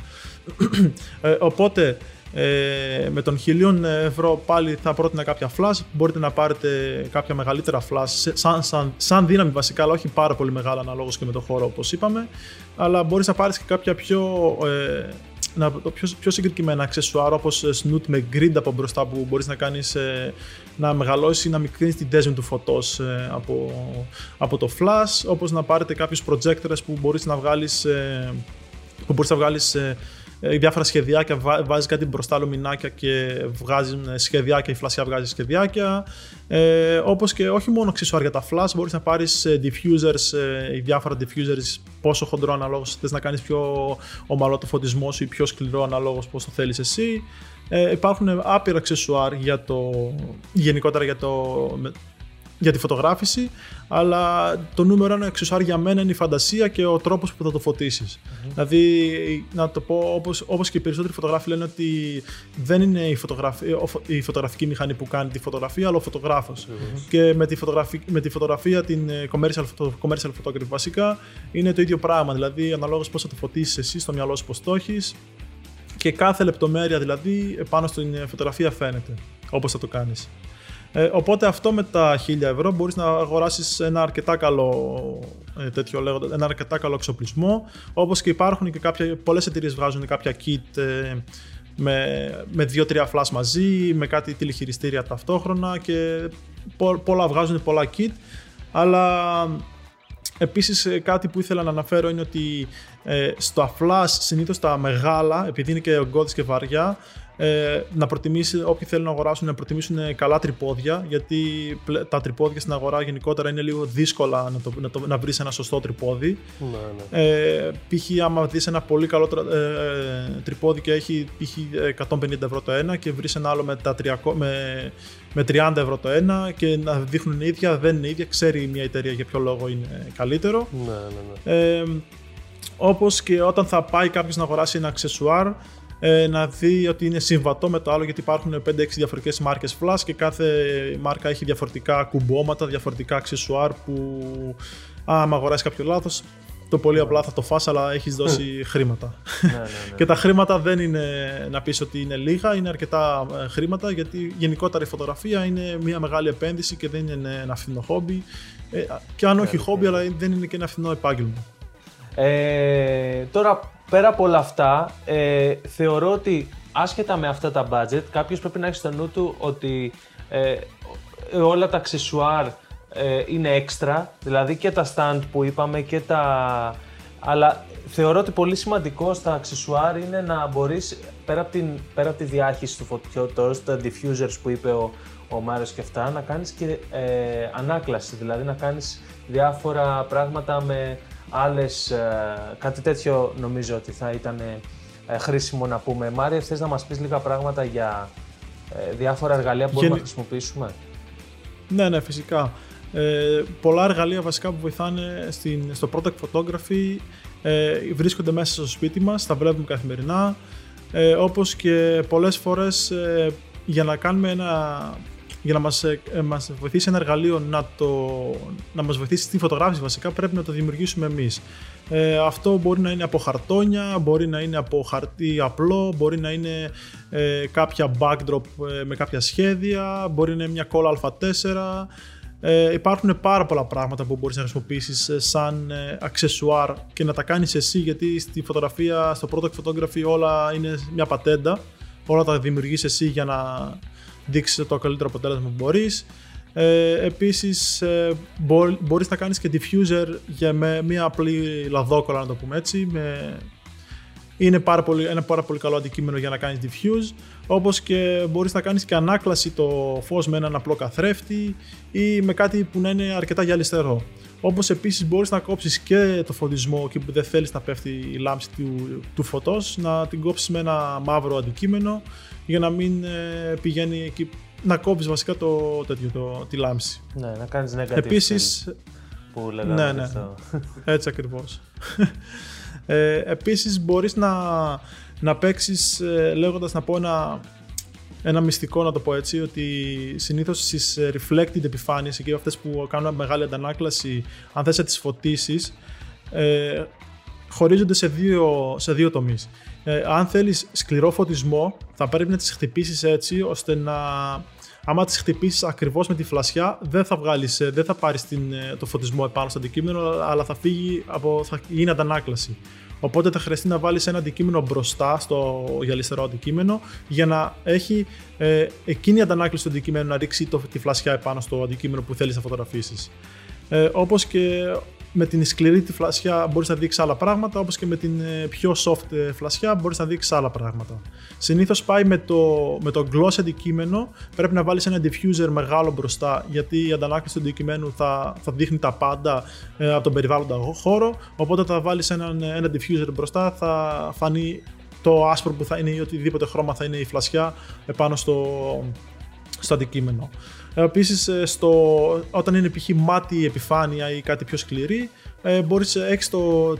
ε, 1.21 1.37
οπότε, 1.39 1.97
Ε, 2.33 3.09
με 3.11 3.21
τον 3.21 3.39
1000 3.45 3.83
ευρώ 3.83 4.41
πάλι 4.45 4.77
θα 4.81 4.93
πρότεινα 4.93 5.23
κάποια 5.23 5.51
flash. 5.57 5.79
Μπορείτε 5.93 6.19
να 6.19 6.31
πάρετε 6.31 6.69
κάποια 7.11 7.35
μεγαλύτερα 7.35 7.81
flash, 7.89 8.31
σαν, 8.33 8.63
σαν, 8.63 8.93
σαν 8.97 9.27
δύναμη 9.27 9.49
βασικά, 9.49 9.83
αλλά 9.83 9.93
όχι 9.93 10.07
πάρα 10.07 10.35
πολύ 10.35 10.51
μεγάλα 10.51 10.81
αναλόγως 10.81 11.17
και 11.17 11.25
με 11.25 11.31
το 11.31 11.39
χώρο 11.39 11.65
όπως 11.65 11.91
είπαμε. 11.91 12.27
Αλλά 12.75 13.03
μπορείς 13.03 13.27
να 13.27 13.33
πάρεις 13.33 13.57
και 13.57 13.63
κάποια 13.67 13.95
πιο 13.95 14.57
ε, 14.65 15.09
να, 15.55 15.71
πιο, 15.71 16.09
πιο 16.19 16.31
συγκεκριμένα 16.31 16.83
αξεσουάρ 16.83 17.33
όπως 17.33 17.63
snoot 17.63 18.01
με 18.07 18.25
grid 18.33 18.51
από 18.55 18.71
μπροστά 18.71 19.05
που 19.05 19.25
μπορείς 19.29 19.47
να 19.47 19.55
κάνεις 19.55 19.95
ε, 19.95 20.33
να 20.77 20.93
μεγαλώσεις 20.93 21.45
ή 21.45 21.49
να 21.49 21.57
μικρύνεις 21.57 21.95
την 21.95 22.09
τέζιν 22.09 22.35
του 22.35 22.41
φωτός 22.41 22.99
ε, 22.99 23.29
από, 23.33 23.71
από 24.37 24.57
το 24.57 24.69
flash 24.79 25.29
όπως 25.29 25.51
να 25.51 25.63
πάρετε 25.63 25.93
κάποιους 25.93 26.23
projectors 26.29 26.83
που 26.85 26.97
μπορείς 27.01 27.25
να 27.25 27.35
βγάλεις 27.35 27.85
ε, 27.85 28.33
που 29.07 29.13
μπορείς 29.13 29.29
να 29.29 29.35
βγάλεις 29.35 29.75
ε, 29.75 29.97
διάφορα 30.39 30.85
σχεδιάκια, 30.85 31.37
βάζεις 31.65 31.85
κάτι 31.85 32.05
μπροστά 32.05 32.37
λουμινάκια 32.37 32.89
και 32.89 33.41
βγάζεις 33.51 33.97
ε, 34.07 34.17
σχεδιάκια, 34.17 34.73
η 34.73 34.75
φλασιά 34.77 35.05
βγάζει 35.05 35.25
σχεδιάκια. 35.25 36.05
Ε, 36.47 36.97
Όπως 36.97 37.33
και 37.33 37.49
όχι 37.49 37.71
μόνο 37.71 37.89
αξισουάρ 37.89 38.21
για 38.21 38.31
τα 38.31 38.43
flash, 38.51 38.67
μπορείς 38.75 38.93
να 38.93 38.99
πάρεις 38.99 39.45
ε, 39.45 39.59
diffusers, 39.63 40.37
ε, 40.37 40.79
διάφορα 40.79 41.17
diffusers, 41.19 41.81
πόσο 42.01 42.25
χοντρό 42.25 42.53
αναλόγως 42.53 42.95
θες 42.95 43.11
να 43.11 43.19
κάνεις 43.19 43.41
πιο 43.41 43.97
ομαλό 44.27 44.57
το 44.57 44.65
φωτισμό 44.65 45.11
σου 45.11 45.23
ή 45.23 45.27
πιο 45.27 45.45
σκληρό 45.45 45.83
αναλόγως 45.83 46.27
πώς 46.27 46.45
το 46.45 46.51
θέλεις 46.51 46.79
εσύ. 46.79 47.23
Ε, 47.69 47.91
υπάρχουν 47.91 48.41
άπειρα 48.43 48.77
αξεσουάρ 48.77 49.33
για 49.33 49.63
το, 49.63 49.91
γενικότερα 50.53 51.03
για 51.03 51.15
το, 51.15 51.31
για 52.59 52.71
τη 52.71 52.79
φωτογράφηση, 52.79 53.49
αλλά 53.87 54.55
το 54.73 54.83
νούμερο 54.83 55.13
ένα 55.13 55.25
αξεσουάρ 55.25 55.61
για 55.61 55.77
μένα 55.77 56.01
είναι 56.01 56.11
η 56.11 56.13
φαντασία 56.13 56.67
και 56.67 56.85
ο 56.85 56.97
τρόπος 56.97 57.33
που 57.33 57.43
θα 57.43 57.51
το 57.51 57.59
φωτισει 57.59 58.05
Δηλαδή, 58.53 59.45
να 59.53 59.69
το 59.69 59.79
πω 59.79 59.95
όπως, 60.15 60.43
όπως 60.45 60.69
και 60.69 60.77
οι 60.77 60.81
περισσότεροι 60.81 61.13
φωτογράφοι 61.13 61.49
λένε 61.49 61.63
ότι 61.63 62.23
δεν 62.63 62.81
είναι 62.81 62.99
η, 62.99 63.17
η 64.07 64.21
φωτογραφική 64.21 64.65
μηχανή 64.65 64.93
που 64.93 65.07
κάνει 65.07 65.29
τη 65.29 65.39
φωτογραφία, 65.39 65.87
αλλά 65.87 65.97
ο 65.97 65.99
φωτογραφο 65.99 66.53
Και 67.09 67.33
με 67.33 67.45
τη, 67.45 67.55
φωτογραφία, 67.55 68.01
με 68.05 68.21
τη 68.21 68.29
φωτογραφία, 68.29 68.83
την 68.83 69.09
ε, 69.09 69.27
commercial, 69.31 69.63
commercial 69.77 70.31
photography 70.43 70.67
βασικά, 70.67 71.17
είναι 71.51 71.73
το 71.73 71.81
ίδιο 71.81 71.97
πράγμα. 71.97 72.33
Δηλαδή, 72.33 72.73
αναλόγως 72.73 73.09
πώς 73.09 73.21
θα 73.21 73.27
το 73.27 73.35
φωτίσεις 73.35 73.77
εσύ 73.77 73.99
στο 73.99 74.13
μυαλό 74.13 74.35
σου, 74.35 74.45
πώς 74.45 74.61
το 74.61 74.75
έχεις. 74.75 75.15
Και 75.97 76.11
κάθε 76.11 76.43
λεπτομέρεια 76.43 76.99
δηλαδή 76.99 77.63
πάνω 77.69 77.87
στην 77.87 78.27
φωτογραφία 78.27 78.71
φαίνεται 78.71 79.13
όπως 79.49 79.71
θα 79.71 79.77
το 79.77 79.87
κάνεις. 79.87 80.29
Ε, 80.91 81.09
οπότε 81.13 81.47
αυτό 81.47 81.71
με 81.71 81.83
τα 81.83 82.19
1000 82.27 82.41
ευρώ 82.41 82.71
μπορείς 82.71 82.95
να 82.95 83.05
αγοράσεις 83.05 83.79
ένα 83.79 84.01
αρκετά 84.01 84.37
καλό, 84.37 85.19
ε, 85.59 85.69
τέτοιο 85.69 85.99
λέγοντα, 86.01 86.33
ένα 86.33 86.45
αρκετά 86.45 86.77
καλό 86.77 86.95
εξοπλισμό. 86.95 87.69
Όπως 87.93 88.21
και 88.21 88.29
υπάρχουν 88.29 88.71
και 88.71 88.79
κάποια, 88.79 89.17
πολλές 89.23 89.47
εταιρείες 89.47 89.75
βγάζουν 89.75 90.05
κάποια 90.05 90.35
kit 90.45 90.77
ε, 90.77 91.15
με, 91.75 92.45
με 92.51 92.65
2-3 92.75 93.05
flash 93.11 93.29
μαζί, 93.31 93.93
με 93.93 94.07
κάτι 94.07 94.33
τηλεχειριστήρια 94.33 95.03
ταυτόχρονα 95.03 95.77
και 95.77 96.29
πολλά 97.03 97.27
βγάζουν 97.27 97.63
πολλά 97.63 97.89
kit. 97.97 98.11
Αλλά 98.71 99.47
Επίσης 100.41 100.85
ε, 100.85 100.99
κάτι 100.99 101.27
που 101.27 101.39
ήθελα 101.39 101.63
να 101.63 101.69
αναφέρω 101.69 102.09
είναι 102.09 102.21
ότι 102.21 102.67
ε, 103.03 103.31
στο 103.37 103.75
flash 103.79 104.05
συνήθως 104.07 104.59
τα 104.59 104.77
μεγάλα, 104.77 105.47
επειδή 105.47 105.71
είναι 105.71 105.79
και 105.79 105.97
ογκώδης 105.97 106.33
και 106.33 106.43
βαριά, 106.43 106.97
ε, 107.41 107.83
να 107.93 108.07
προτιμήσει, 108.07 108.63
όποιοι 108.65 108.87
θέλουν 108.87 109.05
να 109.05 109.11
αγοράσουν, 109.11 109.47
να 109.47 109.53
προτιμήσουν 109.53 110.15
καλά 110.15 110.39
τρυπόδια, 110.39 111.05
γιατί 111.07 111.37
τα 112.09 112.21
τρυπόδια 112.21 112.59
στην 112.59 112.73
αγορά 112.73 113.01
γενικότερα 113.01 113.49
είναι 113.49 113.61
λίγο 113.61 113.85
δύσκολα 113.85 114.49
να, 114.49 114.59
το, 114.59 114.73
να, 114.79 114.89
το, 114.89 115.01
να 115.07 115.17
βρεις 115.17 115.39
ένα 115.39 115.51
σωστό 115.51 115.79
τρυπόδι. 115.79 116.37
Ναι, 116.59 117.17
ναι. 117.19 117.29
Ε, 117.29 117.71
π.χ. 117.71 118.23
άμα 118.23 118.45
δεις 118.45 118.67
ένα 118.67 118.81
πολύ 118.81 119.07
καλό 119.07 119.29
ε, 119.51 119.55
ε, 119.55 120.41
τρυπόδι 120.43 120.81
και 120.81 120.93
έχει 120.93 121.27
π.χ. 121.37 121.57
150 122.09 122.41
ευρώ 122.41 122.61
το 122.61 122.71
ένα 122.71 122.95
και 122.95 123.11
βρεις 123.11 123.35
ένα 123.35 123.49
άλλο 123.49 123.63
με, 123.63 123.75
τα 123.75 123.95
300, 124.03 124.33
με, 124.33 124.53
με 125.33 125.43
30 125.47 125.73
ευρώ 125.75 125.97
το 125.97 126.09
ένα 126.09 126.51
και 126.57 126.77
να 126.77 126.99
δείχνουν 126.99 127.41
ίδια, 127.41 127.77
δεν 127.77 127.95
είναι 127.95 128.07
ίδια, 128.07 128.25
ξέρει 128.25 128.67
μια 128.67 128.83
εταιρεία 128.83 129.11
για 129.11 129.25
ποιο 129.25 129.39
λόγο 129.39 129.67
είναι 129.67 130.07
καλύτερο. 130.17 130.67
Ναι, 130.71 130.91
ναι, 130.91 131.53
ναι. 131.53 131.77
Ε, 131.77 131.83
όπως 132.77 133.23
και 133.23 133.41
όταν 133.41 133.65
θα 133.65 133.83
πάει 133.83 134.09
κάποιος 134.09 134.35
να 134.35 134.43
αγοράσει 134.43 134.77
ένα 134.77 134.87
αξεσουάρ, 134.87 135.47
ε, 135.99 136.27
να 136.27 136.47
δει 136.47 136.87
ότι 136.87 137.05
είναι 137.05 137.19
συμβατό 137.19 137.69
με 137.69 137.79
το 137.79 137.91
άλλο 137.91 138.03
γιατί 138.03 138.19
υπάρχουν 138.19 138.61
5-6 138.65 138.87
διαφορετικές 138.89 139.39
μάρκες 139.39 139.77
flash 139.81 139.99
και 140.05 140.13
κάθε 140.13 140.45
μάρκα 141.01 141.29
έχει 141.29 141.45
διαφορετικά 141.45 142.03
κουμπώματα, 142.03 142.65
διαφορετικά 142.65 143.15
αξεσουάρ 143.15 143.71
που 143.73 144.21
άμα 145.05 145.35
αγοράσεις 145.35 145.63
κάποιο 145.63 145.85
λάθος 145.85 146.23
το 146.69 146.77
πολύ 146.77 146.99
απλά 146.99 147.23
θα 147.23 147.33
το 147.33 147.41
φας 147.41 147.67
αλλά 147.67 147.91
έχεις 147.93 148.15
δώσει 148.15 148.63
χρήματα. 148.65 149.13
Ναι, 149.41 149.51
ναι, 149.51 149.57
ναι. 149.59 149.95
και 149.95 150.05
τα 150.05 150.15
χρήματα 150.15 150.59
δεν 150.59 150.79
είναι 150.79 151.07
να 151.51 151.61
πεις 151.61 151.81
ότι 151.81 152.01
είναι 152.01 152.15
λίγα, 152.15 152.55
είναι 152.55 152.69
αρκετά 152.69 153.25
ε, 153.43 153.47
χρήματα 153.47 153.91
γιατί 153.91 154.35
γενικότερα 154.37 154.83
η 154.83 154.87
φωτογραφία 154.87 155.45
είναι 155.45 155.77
μια 155.81 155.99
μεγάλη 155.99 156.27
επένδυση 156.27 156.75
και 156.75 156.89
δεν 156.89 157.07
είναι 157.07 157.39
ένα 157.43 157.55
φθηνό 157.55 157.81
χόμπι. 157.81 158.23
Ε, 158.71 158.83
και 159.15 159.25
αν 159.25 159.39
όχι 159.39 159.57
χόμπι, 159.57 159.85
αλλά 159.85 160.03
δεν 160.17 160.31
είναι 160.31 160.45
και 160.45 160.55
ένα 160.55 160.67
φθηνό 160.67 160.91
επάγγελμα. 160.91 161.43
Ε, 162.15 163.23
τώρα 163.31 163.59
πέρα 163.89 164.07
από 164.07 164.23
όλα 164.23 164.37
αυτά, 164.37 164.91
ε, 165.05 165.55
θεωρώ 165.67 166.11
ότι 166.11 166.49
άσχετα 166.71 167.17
με 167.17 167.27
αυτά 167.27 167.51
τα 167.51 167.67
budget, 167.71 168.03
κάποιος 168.11 168.39
πρέπει 168.39 168.59
να 168.59 168.67
έχει 168.67 168.75
στο 168.75 168.91
νου 168.91 169.09
του 169.09 169.35
ότι 169.37 169.91
ε, 170.29 170.55
όλα 171.41 171.69
τα 171.69 171.77
αξεσουάρ 171.77 172.45
ε, 172.93 173.23
είναι 173.27 173.49
έξτρα, 173.49 174.13
δηλαδή 174.23 174.55
και 174.55 174.71
τα 174.71 174.85
stand 174.95 175.19
που 175.31 175.43
είπαμε 175.43 175.81
και 175.81 175.99
τα... 175.99 176.75
Αλλά 177.19 177.65
θεωρώ 177.87 178.19
ότι 178.19 178.31
πολύ 178.31 178.55
σημαντικό 178.55 179.13
στα 179.13 179.33
αξεσουάρ 179.33 179.97
είναι 179.97 180.21
να 180.21 180.47
μπορείς, 180.47 180.99
πέρα 181.25 181.41
από, 181.41 181.51
την, 181.51 181.79
πέρα 181.93 182.09
από 182.09 182.17
τη 182.17 182.23
διάχυση 182.23 182.77
του 182.77 182.85
φωτιώτος, 182.85 183.63
τα 183.63 183.79
diffusers 183.83 184.33
που 184.43 184.49
είπε 184.49 184.69
ο, 184.71 184.91
ο 185.29 185.39
Μάριος 185.39 185.71
και 185.71 185.81
αυτά, 185.81 186.09
να 186.09 186.21
κάνεις 186.21 186.51
και 186.51 186.65
ε, 186.91 187.49
ανάκλαση, 187.51 188.15
δηλαδή 188.15 188.43
να 188.43 188.53
κάνεις 188.53 189.01
διάφορα 189.27 190.05
πράγματα 190.09 190.61
με 190.61 190.99
άλλες, 191.29 191.91
ε, 191.91 192.55
κάτι 192.59 192.81
τέτοιο 192.81 193.33
νομίζω 193.39 193.75
ότι 193.75 193.91
θα 193.91 194.11
ήταν 194.11 194.39
ε, 195.07 195.17
χρήσιμο 195.17 195.67
να 195.67 195.77
πούμε. 195.77 196.09
Μάρια, 196.09 196.41
θες 196.41 196.59
να 196.59 196.67
μας 196.67 196.85
πεις 196.85 196.99
λίγα 196.99 197.17
πράγματα 197.17 197.63
για 197.63 198.09
ε, 198.69 198.95
διάφορα 198.95 199.33
εργαλεία 199.33 199.65
που 199.65 199.73
μπορούμε 199.73 199.93
να 199.93 199.99
χρησιμοποιήσουμε; 199.99 200.71
Ναι, 201.67 201.89
ναι, 201.89 201.99
φυσικά. 201.99 202.51
Ε, 202.93 203.43
πολλά 203.61 203.83
εργαλεία 203.83 204.21
βασικά 204.21 204.49
που 204.49 204.57
βοηθάνε 204.61 205.27
στην, 205.31 205.75
στο 205.75 205.89
product 205.93 206.13
photography 206.21 206.95
ε, 207.41 207.93
βρίσκονται 207.93 208.31
μέσα 208.31 208.53
στο 208.53 208.67
σπίτι 208.67 208.99
μας, 208.99 209.25
τα 209.25 209.35
βλέπουμε 209.35 209.65
καθημερινά, 209.65 210.35
ε, 210.91 211.13
όπως 211.13 211.55
και 211.55 212.03
πολλές 212.09 212.37
φορές 212.37 212.93
για 213.65 213.83
να 213.83 213.95
κάνουμε 213.95 214.29
ένα 214.31 214.93
για 215.41 215.53
να 215.53 215.59
μας, 215.59 215.83
ε, 215.83 215.99
μας 216.23 216.51
βοηθήσει 216.59 216.89
ένα 216.89 216.97
εργαλείο 216.97 217.39
να, 217.39 217.65
το, 217.77 218.09
να 218.73 218.83
μας 218.83 218.97
βοηθήσει 218.97 219.23
στη 219.23 219.37
φωτογράφηση 219.37 219.81
βασικά 219.81 220.11
πρέπει 220.11 220.35
να 220.35 220.43
το 220.43 220.51
δημιουργήσουμε 220.51 221.05
εμείς. 221.05 221.41
Ε, 221.89 222.17
αυτό 222.17 222.57
μπορεί 222.57 222.79
να 222.79 222.91
είναι 222.91 223.03
από 223.03 223.17
χαρτόνια, 223.17 223.97
μπορεί 224.01 224.27
να 224.27 224.39
είναι 224.39 224.57
από 224.57 224.81
χαρτί 224.81 225.39
απλό, 225.39 225.93
μπορεί 225.97 226.19
να 226.19 226.31
είναι 226.31 226.71
ε, 227.09 227.43
κάποια 227.51 227.91
backdrop 227.99 228.41
ε, 228.79 228.83
με 228.83 228.95
κάποια 228.95 229.19
σχέδια, 229.19 230.07
μπορεί 230.11 230.35
να 230.35 230.43
είναι 230.43 230.53
μια 230.53 230.63
κόλλα 230.63 230.99
α4. 231.01 231.87
Ε, 232.41 232.73
υπάρχουν 232.73 233.19
πάρα 233.19 233.45
πολλά 233.45 233.65
πράγματα 233.65 234.05
που 234.05 234.17
μπορείς 234.17 234.35
να 234.35 234.41
χρησιμοποιήσεις 234.41 235.11
σαν 235.17 235.71
ε, 235.71 235.97
αξεσουάρ 236.01 236.73
και 236.93 237.03
να 237.03 237.13
τα 237.13 237.23
κάνεις 237.23 237.55
εσύ 237.55 237.79
γιατί 237.79 238.19
στη 238.19 238.41
φωτογραφία, 238.41 239.13
στο 239.13 239.27
product 239.31 239.51
photography 239.63 240.03
όλα 240.05 240.53
είναι 240.55 240.75
μια 240.93 241.05
πατέντα 241.05 241.59
όλα 242.05 242.23
τα 242.23 242.39
δημιουργείς 242.39 242.83
εσύ 242.83 243.05
για 243.05 243.25
να 243.25 243.35
δείξεις 244.29 244.67
το 244.67 244.77
καλύτερο 244.77 245.09
αποτέλεσμα 245.09 245.47
που 245.47 245.53
μπορείς. 245.55 246.05
Ε, 246.53 247.05
επίσης 247.05 247.81
ε, 247.81 248.17
μπορείς 248.79 249.09
να 249.09 249.15
κάνεις 249.15 249.39
και 249.39 249.49
diffuser 249.53 250.07
για 250.27 250.53
με 250.53 250.81
μια 250.81 251.03
απλή 251.03 251.63
λαδόκολα 251.69 252.19
να 252.19 252.25
το 252.25 252.33
πούμε 252.33 252.57
έτσι. 252.57 252.87
Με... 252.91 253.37
Είναι 254.41 254.59
πάρα 254.59 254.83
πολύ, 254.83 255.05
ένα 255.05 255.21
πάρα 255.21 255.41
πολύ 255.41 255.59
καλό 255.59 255.75
αντικείμενο 255.75 256.17
για 256.17 256.29
να 256.29 256.37
κάνεις 256.37 256.59
diffuse 256.61 257.13
όπως 257.47 257.81
και 257.81 258.27
μπορείς 258.29 258.53
να 258.53 258.61
κάνεις 258.61 258.85
και 258.85 258.95
ανάκλαση 258.95 259.51
το 259.51 259.99
φως 260.05 260.27
με 260.27 260.37
έναν 260.37 260.55
απλό 260.55 260.75
καθρέφτη 260.75 261.55
ή 261.91 262.21
με 262.21 262.33
κάτι 262.33 262.63
που 262.63 262.79
να 262.79 262.89
είναι 262.89 263.13
αρκετά 263.15 263.43
γυαλιστερό. 263.43 264.03
Όπως 264.41 264.69
επίσης 264.69 265.07
μπορείς 265.07 265.31
να 265.31 265.39
κόψεις 265.39 265.79
και 265.79 266.23
το 266.25 266.33
φωτισμό 266.33 266.89
και 266.89 266.99
που 266.99 267.11
δεν 267.11 267.23
θέλεις 267.23 267.53
να 267.53 267.59
πέφτει 267.59 267.89
η 267.89 268.17
λάμψη 268.17 268.49
του, 268.55 269.01
του 269.15 269.23
φωτός, 269.23 269.77
να 269.77 270.07
την 270.07 270.21
κόψεις 270.21 270.49
με 270.49 270.59
ένα 270.59 271.01
μαύρο 271.05 271.37
αντικείμενο 271.37 272.01
για 272.45 272.59
να 272.59 272.69
μην 272.69 273.03
ε, 273.03 273.53
πηγαίνει 273.61 274.03
εκεί, 274.03 274.29
να 274.63 274.77
κόψεις 274.77 275.07
βασικά 275.07 275.35
το, 275.35 275.83
τέτοιο, 275.87 276.09
το, 276.13 276.45
τη 276.49 276.57
λάμψη. 276.57 277.01
Ναι, 277.13 277.31
να 277.39 277.45
κάνεις 277.45 277.75
negative 277.77 277.97
Επίσης, 277.97 278.73
που 279.33 279.51
λέγαμε 279.51 279.73
ναι, 279.73 279.91
ναι, 279.91 280.09
έτσι 280.85 281.09
ακριβώς. 281.09 281.61
Ε, 282.89 283.21
επίσης 283.25 283.79
μπορείς 283.79 284.15
να, 284.15 284.31
να 285.19 285.35
παίξεις, 285.35 285.99
ε, 285.99 286.33
λέγοντας 286.35 286.73
να 286.73 286.81
πω 286.81 286.95
ένα, 286.95 287.39
ένα 288.23 288.41
μυστικό 288.41 288.83
να 288.83 288.91
το 288.91 288.99
πω 288.99 289.13
έτσι, 289.13 289.41
ότι 289.41 289.65
συνήθως 290.15 290.59
στις 290.59 290.97
ε, 290.97 291.11
reflected 291.13 291.63
επιφάνειες, 291.63 292.19
εκεί 292.19 292.33
αυτές 292.33 292.57
που 292.57 292.87
κάνουν 292.89 293.15
μεγάλη 293.15 293.43
αντανάκλαση, 293.43 294.23
αν 294.53 294.63
θες 294.63 294.77
να 294.77 294.83
τις 294.83 294.97
φωτίσεις, 294.97 295.73
ε, 296.31 296.83
χωρίζονται 297.49 297.93
σε 297.93 298.07
δύο, 298.07 298.75
σε 298.79 298.93
δύο 298.93 299.11
τομείς. 299.11 299.49
Ε, 299.83 300.03
αν 300.05 300.27
θέλεις 300.27 300.67
σκληρό 300.71 301.11
φωτισμό, 301.11 301.77
θα 301.93 302.07
πρέπει 302.07 302.31
να 302.31 302.37
τις 302.37 302.51
χτυπήσεις 302.51 303.03
έτσι, 303.03 303.41
ώστε 303.41 303.75
να... 303.75 303.93
Άμα 304.89 305.05
τις 305.05 305.17
χτυπήσεις 305.17 305.63
ακριβώς 305.63 306.07
με 306.07 306.15
τη 306.15 306.23
φλασιά, 306.23 306.77
δεν 306.81 307.05
θα, 307.05 307.17
βγάλεις, 307.17 307.59
ε, 307.59 307.69
δεν 307.69 307.83
θα 307.83 307.93
πάρεις 307.93 308.25
την, 308.25 308.53
ε, 308.53 308.75
το 308.79 308.85
φωτισμό 308.85 309.23
επάνω 309.29 309.49
στο 309.49 309.59
αντικείμενο, 309.59 309.99
αλλά 309.99 310.43
θα, 310.43 310.55
φύγει 310.55 311.03
από, 311.07 311.43
θα 311.43 311.59
γίνει 311.69 311.89
αντανάκλαση. 311.89 312.57
Οπότε 312.99 313.31
θα 313.31 313.39
χρειαστεί 313.39 313.67
να 313.67 313.77
βάλεις 313.77 314.07
ένα 314.07 314.17
αντικείμενο 314.17 314.61
μπροστά 314.61 315.19
στο 315.19 315.65
γυαλιστερό 315.83 316.23
αντικείμενο 316.23 316.81
για 317.07 317.25
να 317.25 317.55
έχει 317.63 318.05
ε, 318.37 318.67
εκείνη 318.85 319.17
η 319.17 319.21
αντανάκλαση 319.21 319.63
του 319.63 319.69
αντικείμενου 319.69 320.07
να 320.07 320.17
ρίξει 320.17 320.45
το, 320.45 320.61
τη 320.71 320.79
φλασιά 320.79 321.13
επάνω 321.13 321.39
στο 321.39 321.63
αντικείμενο 321.63 322.01
που 322.01 322.15
θέλεις 322.15 322.35
να 322.35 322.41
φωτογραφίσεις. 322.41 323.11
Ε, 323.69 323.89
όπως 323.93 324.25
και 324.25 324.75
με 325.11 325.25
την 325.25 325.45
σκληρή 325.45 325.81
τη 325.81 325.93
φλασιά 325.93 326.47
μπορείς 326.47 326.69
να 326.69 326.75
δείξεις 326.75 327.01
άλλα 327.01 327.15
πράγματα, 327.15 327.59
όπως 327.59 327.77
και 327.77 327.85
με 327.85 327.95
την 327.95 328.21
ε, 328.21 328.47
πιο 328.49 328.75
soft 328.85 329.11
ε, 329.11 329.31
φλασιά 329.31 329.75
μπορείς 329.75 329.97
να 329.97 330.05
δείξεις 330.05 330.31
άλλα 330.31 330.49
πράγματα. 330.49 331.01
Συνήθως 331.37 331.83
πάει 331.83 332.03
με 332.03 332.17
το, 332.17 332.37
με 332.83 332.91
το 332.91 333.07
gloss 333.13 333.39
αντικείμενο, 333.39 334.09
πρέπει 334.35 334.53
να 334.53 334.63
βάλεις 334.63 334.85
ένα 334.85 335.01
diffuser 335.03 335.47
μεγάλο 335.49 335.91
μπροστά, 335.91 336.45
γιατί 336.49 336.87
η 336.87 336.91
αντανάκλαση 336.93 337.33
του 337.33 337.41
αντικειμένου 337.41 337.93
θα, 337.95 338.35
θα 338.41 338.51
δείχνει 338.51 338.77
τα 338.77 338.91
πάντα 338.91 339.43
ε, 339.77 339.93
από 339.93 340.03
τον 340.03 340.13
περιβάλλοντα 340.13 340.55
χώρο. 340.73 341.15
Οπότε 341.35 341.63
θα 341.63 341.81
βάλεις 341.81 342.09
ένα, 342.09 342.35
ένα 342.55 342.71
diffuser 342.73 343.13
μπροστά, 343.13 343.51
θα 343.51 344.13
φανεί 344.17 344.63
το 345.01 345.29
άσπρο 345.29 345.53
που 345.53 345.65
θα 345.65 345.77
είναι 345.77 345.89
ή 345.89 345.99
οτιδήποτε 345.99 346.45
χρώμα 346.45 346.73
θα 346.73 346.85
είναι 346.85 346.97
η 346.97 347.05
φλασιά 347.05 347.53
επάνω 347.85 348.15
στο, 348.15 348.45
στο 349.59 349.73
αντικείμενο. 349.73 350.29
Επίσης, 350.73 351.27
ε, 351.27 351.43
όταν 352.31 352.55
είναι 352.55 352.69
π.χ. 352.69 352.89
μάτι 352.95 353.45
επιφάνεια 353.45 354.11
ή 354.11 354.21
κάτι 354.21 354.45
πιο 354.45 354.57
σκληρή, 354.57 355.09
ε, 355.41 355.61
μπορείς 355.61 355.95
έχεις 355.95 356.29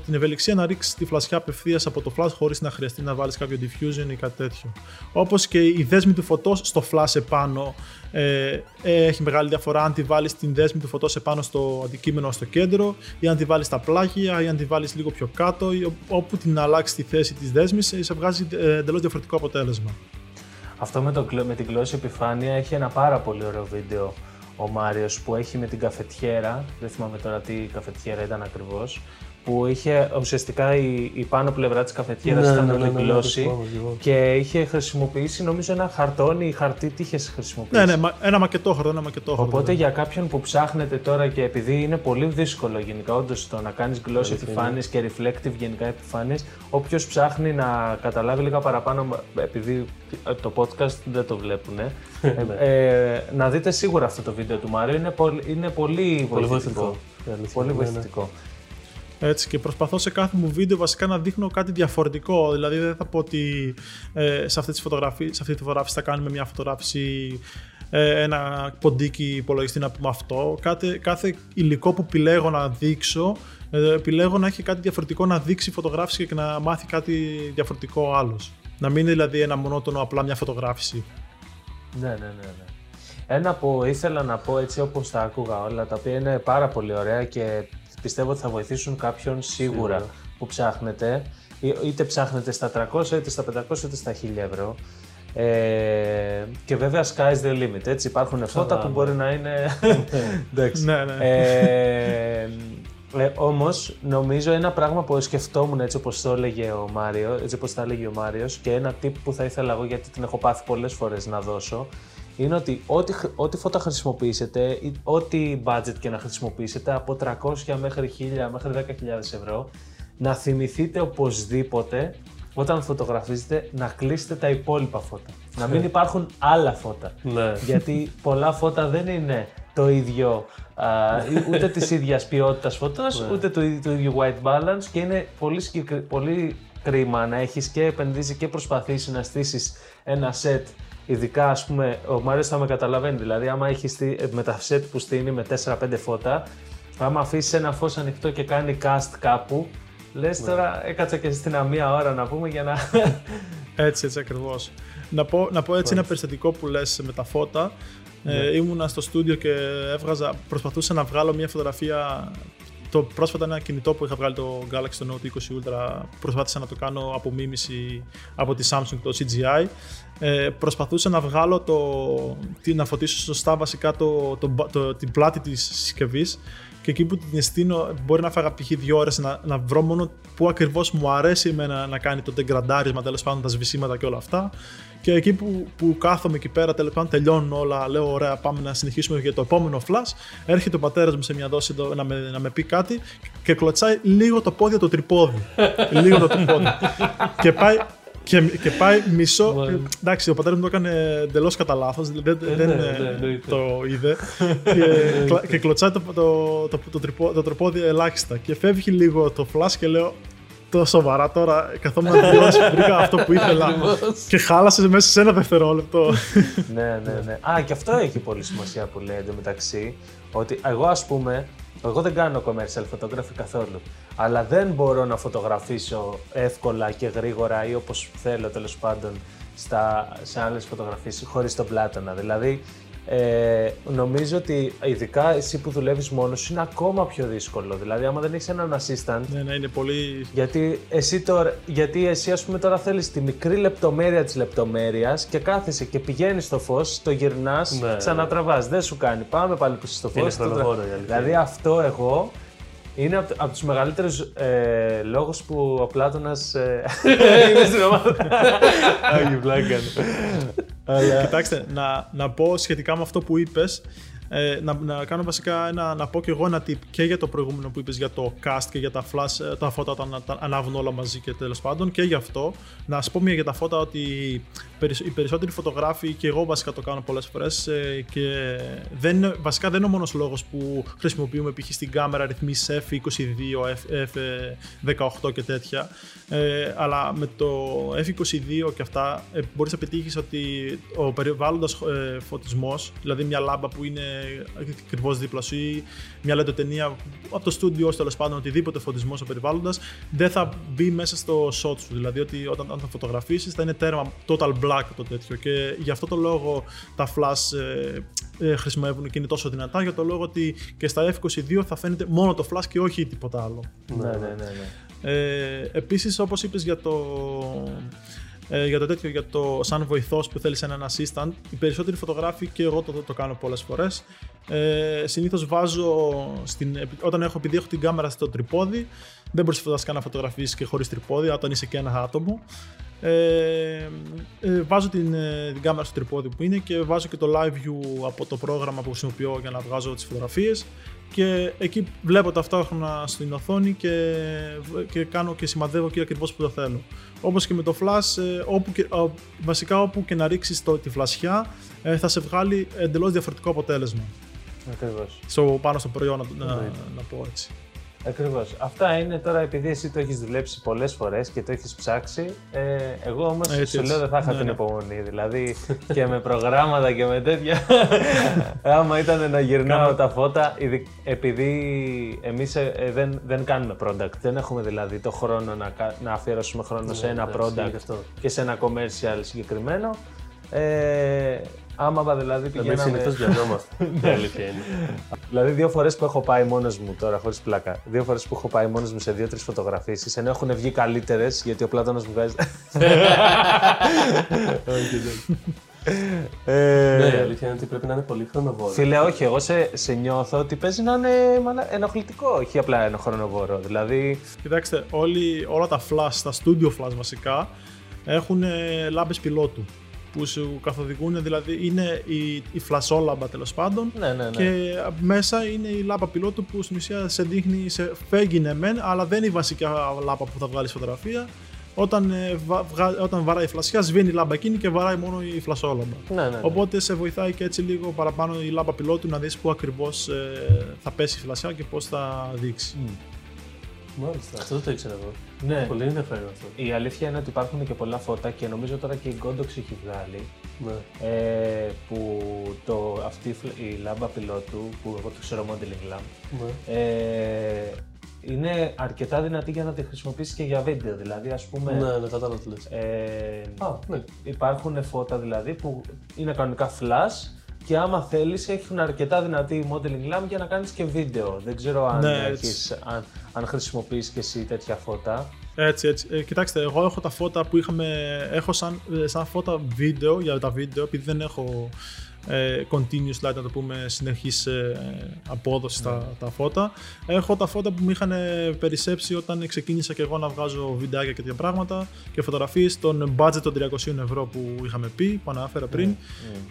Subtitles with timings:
[0.06, 3.38] την ευελιξία να ρίξεις τη φλασιά απευθείας από το flash χωρίς να χρειαστεί να βάλεις
[3.38, 4.72] κάποιο diffusion ή κάτι τέτοιο.
[5.14, 7.76] Όπως και η δέσμη του φωτός στο flash επάνω
[8.12, 12.46] ε, έχει μεγάλη διαφορά αν τη βάλεις την δέσμη του φωτός επάνω στο αντικείμενο στο
[12.46, 15.92] κέντρο ή αν τη βάλεις στα πλάγια ή αν τη βάλεις λίγο πιο κάτω ή
[16.08, 19.92] όπου την αλλάξεις τη θέση της δέσμης, σε βγάζει ε, εντελώς διαφορετικό αποτέλεσμα.
[20.80, 24.14] Αυτό με, το, με την γλώσσα επιφάνεια έχει ένα πάρα πολύ ωραίο βίντεο
[24.56, 29.02] ο Μάριος που έχει με την καφετιέρα, δεν θυμάμαι τώρα τι καφετιέρα ήταν ακριβώς,
[29.44, 33.20] που είχε ουσιαστικά η, η πάνω πλευρά της καφετιέρας ναι, ήταν ναι, ναι, ναι,
[34.00, 36.90] και είχε χρησιμοποιήσει νομίζω ένα χαρτόνι ή χαρτί.
[36.90, 37.86] Τι είχε χρησιμοποιήσει.
[37.86, 39.44] Ναι, ναι, ένα μακετό χαρτό, ένα μακετό χαρτό.
[39.44, 43.72] Οπότε για κάποιον που ψάχνετε τώρα και επειδή είναι πολύ δύσκολο γενικά όντως το να
[43.72, 49.86] κάνεις gloss επιφάνειες και reflective γενικά επιφάνειες, όποιος ψάχνει να καταλάβει λίγα παραπάνω, επειδή
[50.42, 51.94] το podcast δεν το βλέπουν, ε,
[52.60, 54.96] ε, να δείτε σίγουρα αυτό το βίντεο του Μάριου.
[54.96, 56.96] Είναι, πολύ, είναι πολύ βοηθητικό.
[57.54, 58.30] Πολύ βοηθητικό.
[59.20, 62.52] Έτσι, και προσπαθώ σε κάθε μου βίντεο βασικά να δείχνω κάτι διαφορετικό.
[62.52, 63.74] Δηλαδή, δεν θα πω ότι
[64.14, 67.40] ε, σε, αυτή τη φωτογραφία, σε αυτή τη φωτογράφηση θα κάνουμε μια φωτογράφηση
[67.90, 70.58] ε, ένα ποντίκι υπολογιστή να πούμε αυτό.
[70.62, 73.36] Κάθε, κάθε υλικό που επιλέγω να δείξω,
[73.72, 77.14] ε, επιλέγω να έχει κάτι διαφορετικό να δείξει φωτογράφηση και να μάθει κάτι
[77.56, 78.52] διαφορετικό άλλος.
[78.80, 81.04] Να μην είναι δηλαδή ένα μονότονο απλά μια φωτογράφηση.
[82.00, 82.26] Ναι, ναι, ναι.
[82.42, 82.64] ναι.
[83.32, 86.94] Ένα που ήθελα να πω έτσι όπως τα άκουγα όλα, τα οποία είναι πάρα πολύ
[86.94, 87.64] ωραία και
[88.02, 90.06] πιστεύω ότι θα βοηθήσουν κάποιον σίγουρα,
[90.38, 91.22] που ψάχνετε.
[91.84, 94.76] Είτε ψάχνετε στα 300, είτε στα 500, είτε στα 1000 ευρώ.
[95.34, 99.78] Ε, και βέβαια sky's the limit, έτσι υπάρχουν φώτα που μπορεί να είναι...
[100.54, 100.86] Εντάξει.
[100.86, 101.16] ναι, ναι.
[101.20, 102.50] Ε,
[103.18, 107.74] ε, Όμως, νομίζω ένα πράγμα που σκεφτόμουν έτσι όπως το έλεγε ο Μάριο, έτσι όπως
[107.74, 110.64] τα έλεγε ο Μάριος, και ένα tip που θα ήθελα εγώ γιατί την έχω πάθει
[110.66, 111.88] πολλές φορές να δώσω,
[112.40, 118.24] είναι ότι ό,τι, ό,τι φώτα χρησιμοποιήσετε, ό,τι budget και να χρησιμοποιήσετε, από 300 μέχρι 1000
[118.52, 118.86] μέχρι 10.000
[119.20, 119.70] ευρώ,
[120.18, 122.16] να θυμηθείτε οπωσδήποτε
[122.54, 125.30] όταν φωτογραφίζετε να κλείσετε τα υπόλοιπα φώτα.
[125.58, 127.12] να μην υπάρχουν άλλα φώτα.
[127.22, 127.54] Ναι.
[127.66, 130.88] Γιατί πολλά φώτα δεν είναι το ίδιο, α,
[131.50, 133.34] ούτε της ίδιας ποιότητας φωτός, ναι.
[133.34, 135.62] ούτε το, το ίδιο white balance και είναι πολύ,
[136.08, 139.74] πολύ κρίμα να έχεις και επενδύσει και προσπαθήσεις να στήσεις
[140.04, 140.64] ένα set
[141.10, 143.18] Ειδικά, ας πούμε, ο Μάριο θα με καταλαβαίνει.
[143.18, 143.98] Δηλαδή, άμα έχεις
[144.32, 146.44] με τα set που στείνει με 4-5 φώτα,
[146.98, 149.68] άμα αφήσεις ένα φως ανοιχτό και κάνει cast κάπου,
[150.14, 150.48] λες ναι.
[150.48, 152.78] τώρα έκατσα και στην μία ώρα να πούμε για να.
[153.86, 154.72] έτσι, έτσι ακριβώς.
[155.10, 157.72] Να πω, να πω έτσι ένα περιστατικό που λες με τα φώτα.
[158.24, 158.44] Ε, ναι.
[158.44, 159.54] ήμουνα στο στούντιο και
[159.94, 162.32] έβγαζα, προσπαθούσα να βγάλω μια φωτογραφία
[162.92, 166.76] το πρόσφατα ένα κινητό που είχα βγάλει το Galaxy Note 20 Ultra προσπάθησα να το
[166.76, 168.04] κάνω απομίμηση
[168.36, 169.68] από τη Samsung το CGI
[170.20, 175.70] ε, προσπαθούσα να βγάλω το, να φωτίσω σωστά βασικά το, το, το, την πλάτη της
[175.74, 176.40] συσκευής
[176.82, 178.68] και εκεί που την εστίνω μπορεί να φάγα π.χ.
[178.68, 183.02] δύο ώρες να, να βρω μόνο που ακριβώς μου αρέσει εμένα να κάνει το τεγκραντάρισμα
[183.02, 184.50] τέλος πάντων τα σβησίματα και όλα αυτά
[185.02, 188.74] και εκεί που, που κάθομαι εκεί πέρα, τέλος πάντων τελειώνουν όλα, λέω: Ωραία, πάμε να
[188.74, 190.14] συνεχίσουμε για το επόμενο flash.
[190.46, 193.00] Έρχεται ο πατέρας μου σε μια δόση να με, να με πει κάτι
[193.44, 195.46] και κλωτσάει λίγο το πόδι το τρυπόδι.
[196.04, 196.66] λίγο το τρυπόδι.
[197.42, 197.78] και πάει,
[198.30, 199.68] και, και πάει μισό.
[200.02, 202.12] εντάξει, ο πατέρας μου το έκανε εντελώς κατά λάθος.
[202.12, 204.16] Δεν, ε, δεν ναι, ναι, ναι, το είδε.
[204.64, 208.38] και, και κλωτσάει το, το, το, το, το τρυπόδι ελάχιστα.
[208.38, 210.14] Και φεύγει λίγο το flash και λέω:
[210.70, 211.72] το σοβαρά τώρα.
[211.80, 213.76] Καθόμουν να τελειώσει, βρήκα αυτό που ήθελα
[214.28, 216.14] και χάλασες μέσα σε ένα δευτερόλεπτο.
[216.74, 217.40] ναι, ναι, ναι.
[217.42, 219.96] Α, και αυτό έχει πολύ σημασία που λέει εντωμεταξύ.
[220.32, 221.48] Ότι εγώ, ας πούμε,
[221.84, 223.82] εγώ δεν κάνω commercial photography καθόλου.
[224.16, 229.12] Αλλά δεν μπορώ να φωτογραφίσω εύκολα και γρήγορα ή όπως θέλω τέλος πάντων
[229.56, 232.14] στα, σε άλλες φωτογραφίες χωρίς τον πλάτονα.
[232.14, 232.64] Δηλαδή,
[233.06, 237.76] Ε, νομίζω ότι ειδικά εσύ που δουλεύεις μόνος σου είναι ακόμα πιο δύσκολο.
[237.82, 239.20] Δηλαδή, άμα δεν έχεις έναν assistant.
[239.34, 240.26] Ναι, ναι, είναι πολύ.
[240.34, 245.40] Γιατί εσύ, τώρα, γιατί εσύ ας πούμε τώρα θέλεις τη μικρή λεπτομέρεια της λεπτομέρειας και
[245.40, 249.94] κάθεσαι και πηγαίνεις στο φως, το γυρνάς, Ναι, ξανατραβάς, δεν σου κάνει, πάμε πάλι πίσω
[249.94, 250.36] στο Είναι φως.
[250.36, 251.38] το τρα- χρονοβόρο η αλήθεια Δηλαδή είναι.
[251.40, 252.32] αυτό εγώ
[252.96, 256.84] είναι από, από τους μεγαλύτερους ε, λόγους που ο Πλάτωνας ε,
[257.56, 258.16] είναι στην ομάδα.
[259.14, 259.76] Άγιοι πλάκα.
[260.90, 261.22] Αλλά...
[261.22, 263.82] Κοιτάξτε, να, να πω σχετικά με αυτό που είπες.
[264.32, 267.28] Ε, να, να κάνω βασικά ένα, να πω και εγώ ένα tip και για το
[267.28, 270.38] προηγούμενο που είπες για το cast και για τα flash, ε, τα φώτα όταν τα
[270.40, 272.54] ανάβουν όλα μαζί και τέλος πάντων και γι' αυτό
[272.86, 276.74] να σας πω μια για τα φώτα ότι περισ- οι περισσότεροι φωτογράφοι και εγώ βασικά
[276.74, 278.58] το κάνω πολλές φορές ε, και
[279.00, 281.72] δεν είναι, βασικά δεν είναι ο μόνος λόγος που χρησιμοποιούμε π.χ.
[281.72, 285.90] στην κάμερα ρυθμίσεις F22, F, F18 και τέτοια
[286.30, 287.48] ε, αλλά με το
[287.90, 290.40] F22 και αυτά ε, μπορείς να πετύχεις ότι
[290.96, 294.02] ο περιβάλλοντας ε, φωτισμός, δηλαδή μια λάμπα που είναι
[294.86, 295.84] ακριβώς δίπλα σου ή
[296.22, 296.96] μια λεντοτενία
[297.30, 299.80] από το στούντιο τέλος πάντων, οτιδήποτε φωτισμός ο περιβάλλοντας,
[300.12, 301.88] δεν θα μπει μέσα στο shot σου.
[301.92, 305.36] Δηλαδή ότι όταν, όταν θα φωτογραφίσεις θα είναι τέρμα total black το τέτοιο.
[305.36, 306.64] Και γι' αυτό το λόγο
[306.96, 307.58] τα flash
[308.40, 311.76] ε, ε, χρησιμεύουν και είναι τόσο δυνατά, για το λόγο ότι και στα F22 θα
[311.76, 313.64] φαίνεται μόνο το flash και όχι τίποτα άλλο.
[313.98, 314.90] ναι, ναι, ναι, ναι.
[315.02, 316.94] Ε, επίσης, όπως είπες για το,
[318.50, 322.48] ε, για το τέτοιο, για το σαν βοηθός που θέλεις έναν assistant, οι περισσότεροι φωτογράφοι
[322.48, 324.04] και εγώ το, το κάνω πολλές φορές,
[324.50, 328.88] ε, συνήθως βάζω, στην, όταν έχω, επειδή έχω την κάμερα στο τρυπόδι,
[329.32, 332.42] δεν μπορείς φανταστικά να φωτογραφίσεις και χωρίς τρυπόδι, όταν είσαι και ένα άτομο.
[333.02, 333.90] Ε,
[334.40, 337.52] ε, βάζω την, ε, την κάμερα στο τρυπόδι που είναι και βάζω και το live
[337.54, 340.66] view από το πρόγραμμα που χρησιμοποιώ για να βγάζω τις φωτογραφίες
[341.14, 344.14] και εκεί βλέπω ταυτόχρονα στην οθόνη και,
[344.92, 346.82] και κάνω και σημαδεύω εκεί ακριβώς που το θέλω.
[347.22, 349.06] Όπως και με το flash, ε, όπου και, α,
[349.42, 351.46] βασικά όπου και να ρίξεις το, τη φλασιά
[351.84, 354.04] ε, θα σε βγάλει εντελώς διαφορετικό αποτέλεσμα.
[354.72, 355.20] Ακριβώς.
[355.28, 356.80] Στο, πάνω στο προϊόν, να, να, Εννοείται.
[356.96, 357.50] να πω έτσι.
[358.08, 358.56] Ακριβώς.
[358.58, 362.34] Αυτά είναι τώρα επειδή εσύ το έχεις δουλέψει πολλές φορές και το έχεις ψάξει.
[362.52, 362.60] Ε,
[363.04, 363.92] εγώ όμως Έτσι, σου έτσι.
[363.92, 364.52] λέω δεν θα είχα Ναι, την ναι.
[364.52, 365.02] υπομονή.
[365.02, 365.56] Δηλαδή
[365.94, 367.58] και με προγράμματα και με τέτοια.
[368.80, 372.58] άμα ήταν να γυρνάω Κάνω- τα φώτα, ειδι- επειδή εμείς
[372.94, 377.06] δεν, δεν κάνουμε product, δεν έχουμε δηλαδή το χρόνο να, κα- να αφιερώσουμε χρόνο σε
[377.06, 377.96] Ναι, ένα εντάξει, είναι product και αυτό.
[378.22, 379.90] και σε ένα commercial συγκεκριμένο.
[380.52, 381.38] Ε,
[381.82, 382.82] άμα δηλαδή Εμείς πηγαίναμε...
[382.82, 383.76] συνήθως βιαζόμαστε.
[384.04, 384.64] Η αλήθεια είναι.
[385.30, 387.80] Δηλαδή, δύο φορές που έχω πάει μόνος μου τώρα, χωρίς πλάκα.
[387.86, 391.64] Δύο φορές που έχω πάει μόνος μου σε δύο-τρεις φωτογραφίσεις, ενώ έχουν βγει καλύτερες, γιατί
[391.64, 392.36] ο Πλάτωνας μου βγάζει.
[396.46, 398.72] Ε, Ναι, η αλήθεια είναι ότι πρέπει να είναι πολύ χρονοβόρο.
[398.74, 402.98] Φίλε, όχι, εγώ σε, σε νιώθω ότι παίζει να είναι μαλα- ενοχλητικό, όχι απλά ένα
[402.98, 403.60] χρονοβόρο.
[403.66, 407.48] Δηλαδή, Κοιτάξτε, όλοι, όλα τα flash, τα studio flash βασικά,
[408.06, 409.66] έχουν ε, λάμπες πιλότου
[410.14, 414.30] που σου καθοδηγούν, δηλαδή είναι η, η φλασόλαμπα τέλος πάντων ναι, ναι, ναι.
[414.30, 418.78] και μέσα είναι η λάμπα πιλότου που στην ουσία σε δείχνει, σε φέγγει ναι μεν,
[418.82, 419.64] αλλά δεν είναι η βασική
[420.06, 421.28] λάμπα που θα βγάλεις φωτογραφία.
[421.76, 425.22] Όταν, ε, βα- βγα- όταν βαράει η φλασιά, σβήνει η λάμπα εκείνη και βαράει μόνο
[425.22, 425.84] η φλασόλαμπα.
[426.10, 426.40] ναι, ναι, ναι.
[426.42, 430.76] Οπότε σε βοηθάει και έτσι λίγο παραπάνω η λάμπα πιλότου να δεις πού ακριβώς ε,
[430.84, 432.76] θα πέσει η φλασιά και πώς θα δείξει.
[433.96, 435.12] Μάλιστα, αυτό δεν το ήξερα εγώ.
[435.48, 435.66] Ναι.
[435.68, 436.46] Πολύ ενδιαφέρον αυτό.
[436.56, 439.78] Η αλήθεια είναι ότι υπάρχουν και πολλά φώτα και νομίζω τώρα και η Godox έχει
[439.86, 440.28] βγάλει
[440.66, 441.08] Ναι.
[441.10, 442.22] ε, που
[442.66, 446.02] το, αυτή η φλ- η λάμπα πιλότου, που εγώ το ξέρω modeling lamp,
[446.40, 446.74] Ναι.
[446.76, 447.72] ε,
[448.22, 450.96] είναι αρκετά δυνατή για να τη χρησιμοποιήσεις και για βίντεο.
[450.96, 452.66] Δηλαδή, ας πούμε, Ναι, ναι, κατάλαβα τι λες.
[452.66, 454.04] ε, Α, ναι.
[454.24, 455.82] υπάρχουν φώτα δηλαδή που
[456.16, 457.39] είναι κανονικά flash
[457.70, 461.42] και άμα θέλεις έχουν αρκετά δυνατή modeling lamp για να κάνεις και βίντεο.
[461.46, 463.04] Δεν ξέρω αν, Ναι, έχεις, αν,
[463.34, 465.30] αν χρησιμοποιείς και εσύ τέτοια φώτα.
[465.56, 466.08] Έτσι, έτσι.
[466.12, 467.86] Ε, κοιτάξτε, εγώ έχω τα φώτα που είχαμε.
[468.32, 472.09] Έχω σαν, ε, σαν φώτα βίντεο για τα βίντεο, επειδή δεν έχω ε,
[472.70, 476.72] continuous light, να το πούμε, συνεχής ε, απόδοση στα τα φώτα.
[477.06, 478.12] Έχω τα φώτα που μου είχαν
[478.60, 483.42] περισσέψει όταν ξεκίνησα και εγώ να βγάζω βιντεάκια και τέτοια πράγματα και φωτογραφίες στον budget
[483.44, 485.96] των 300 ευρώ που είχαμε πει, που αναφέρα πριν.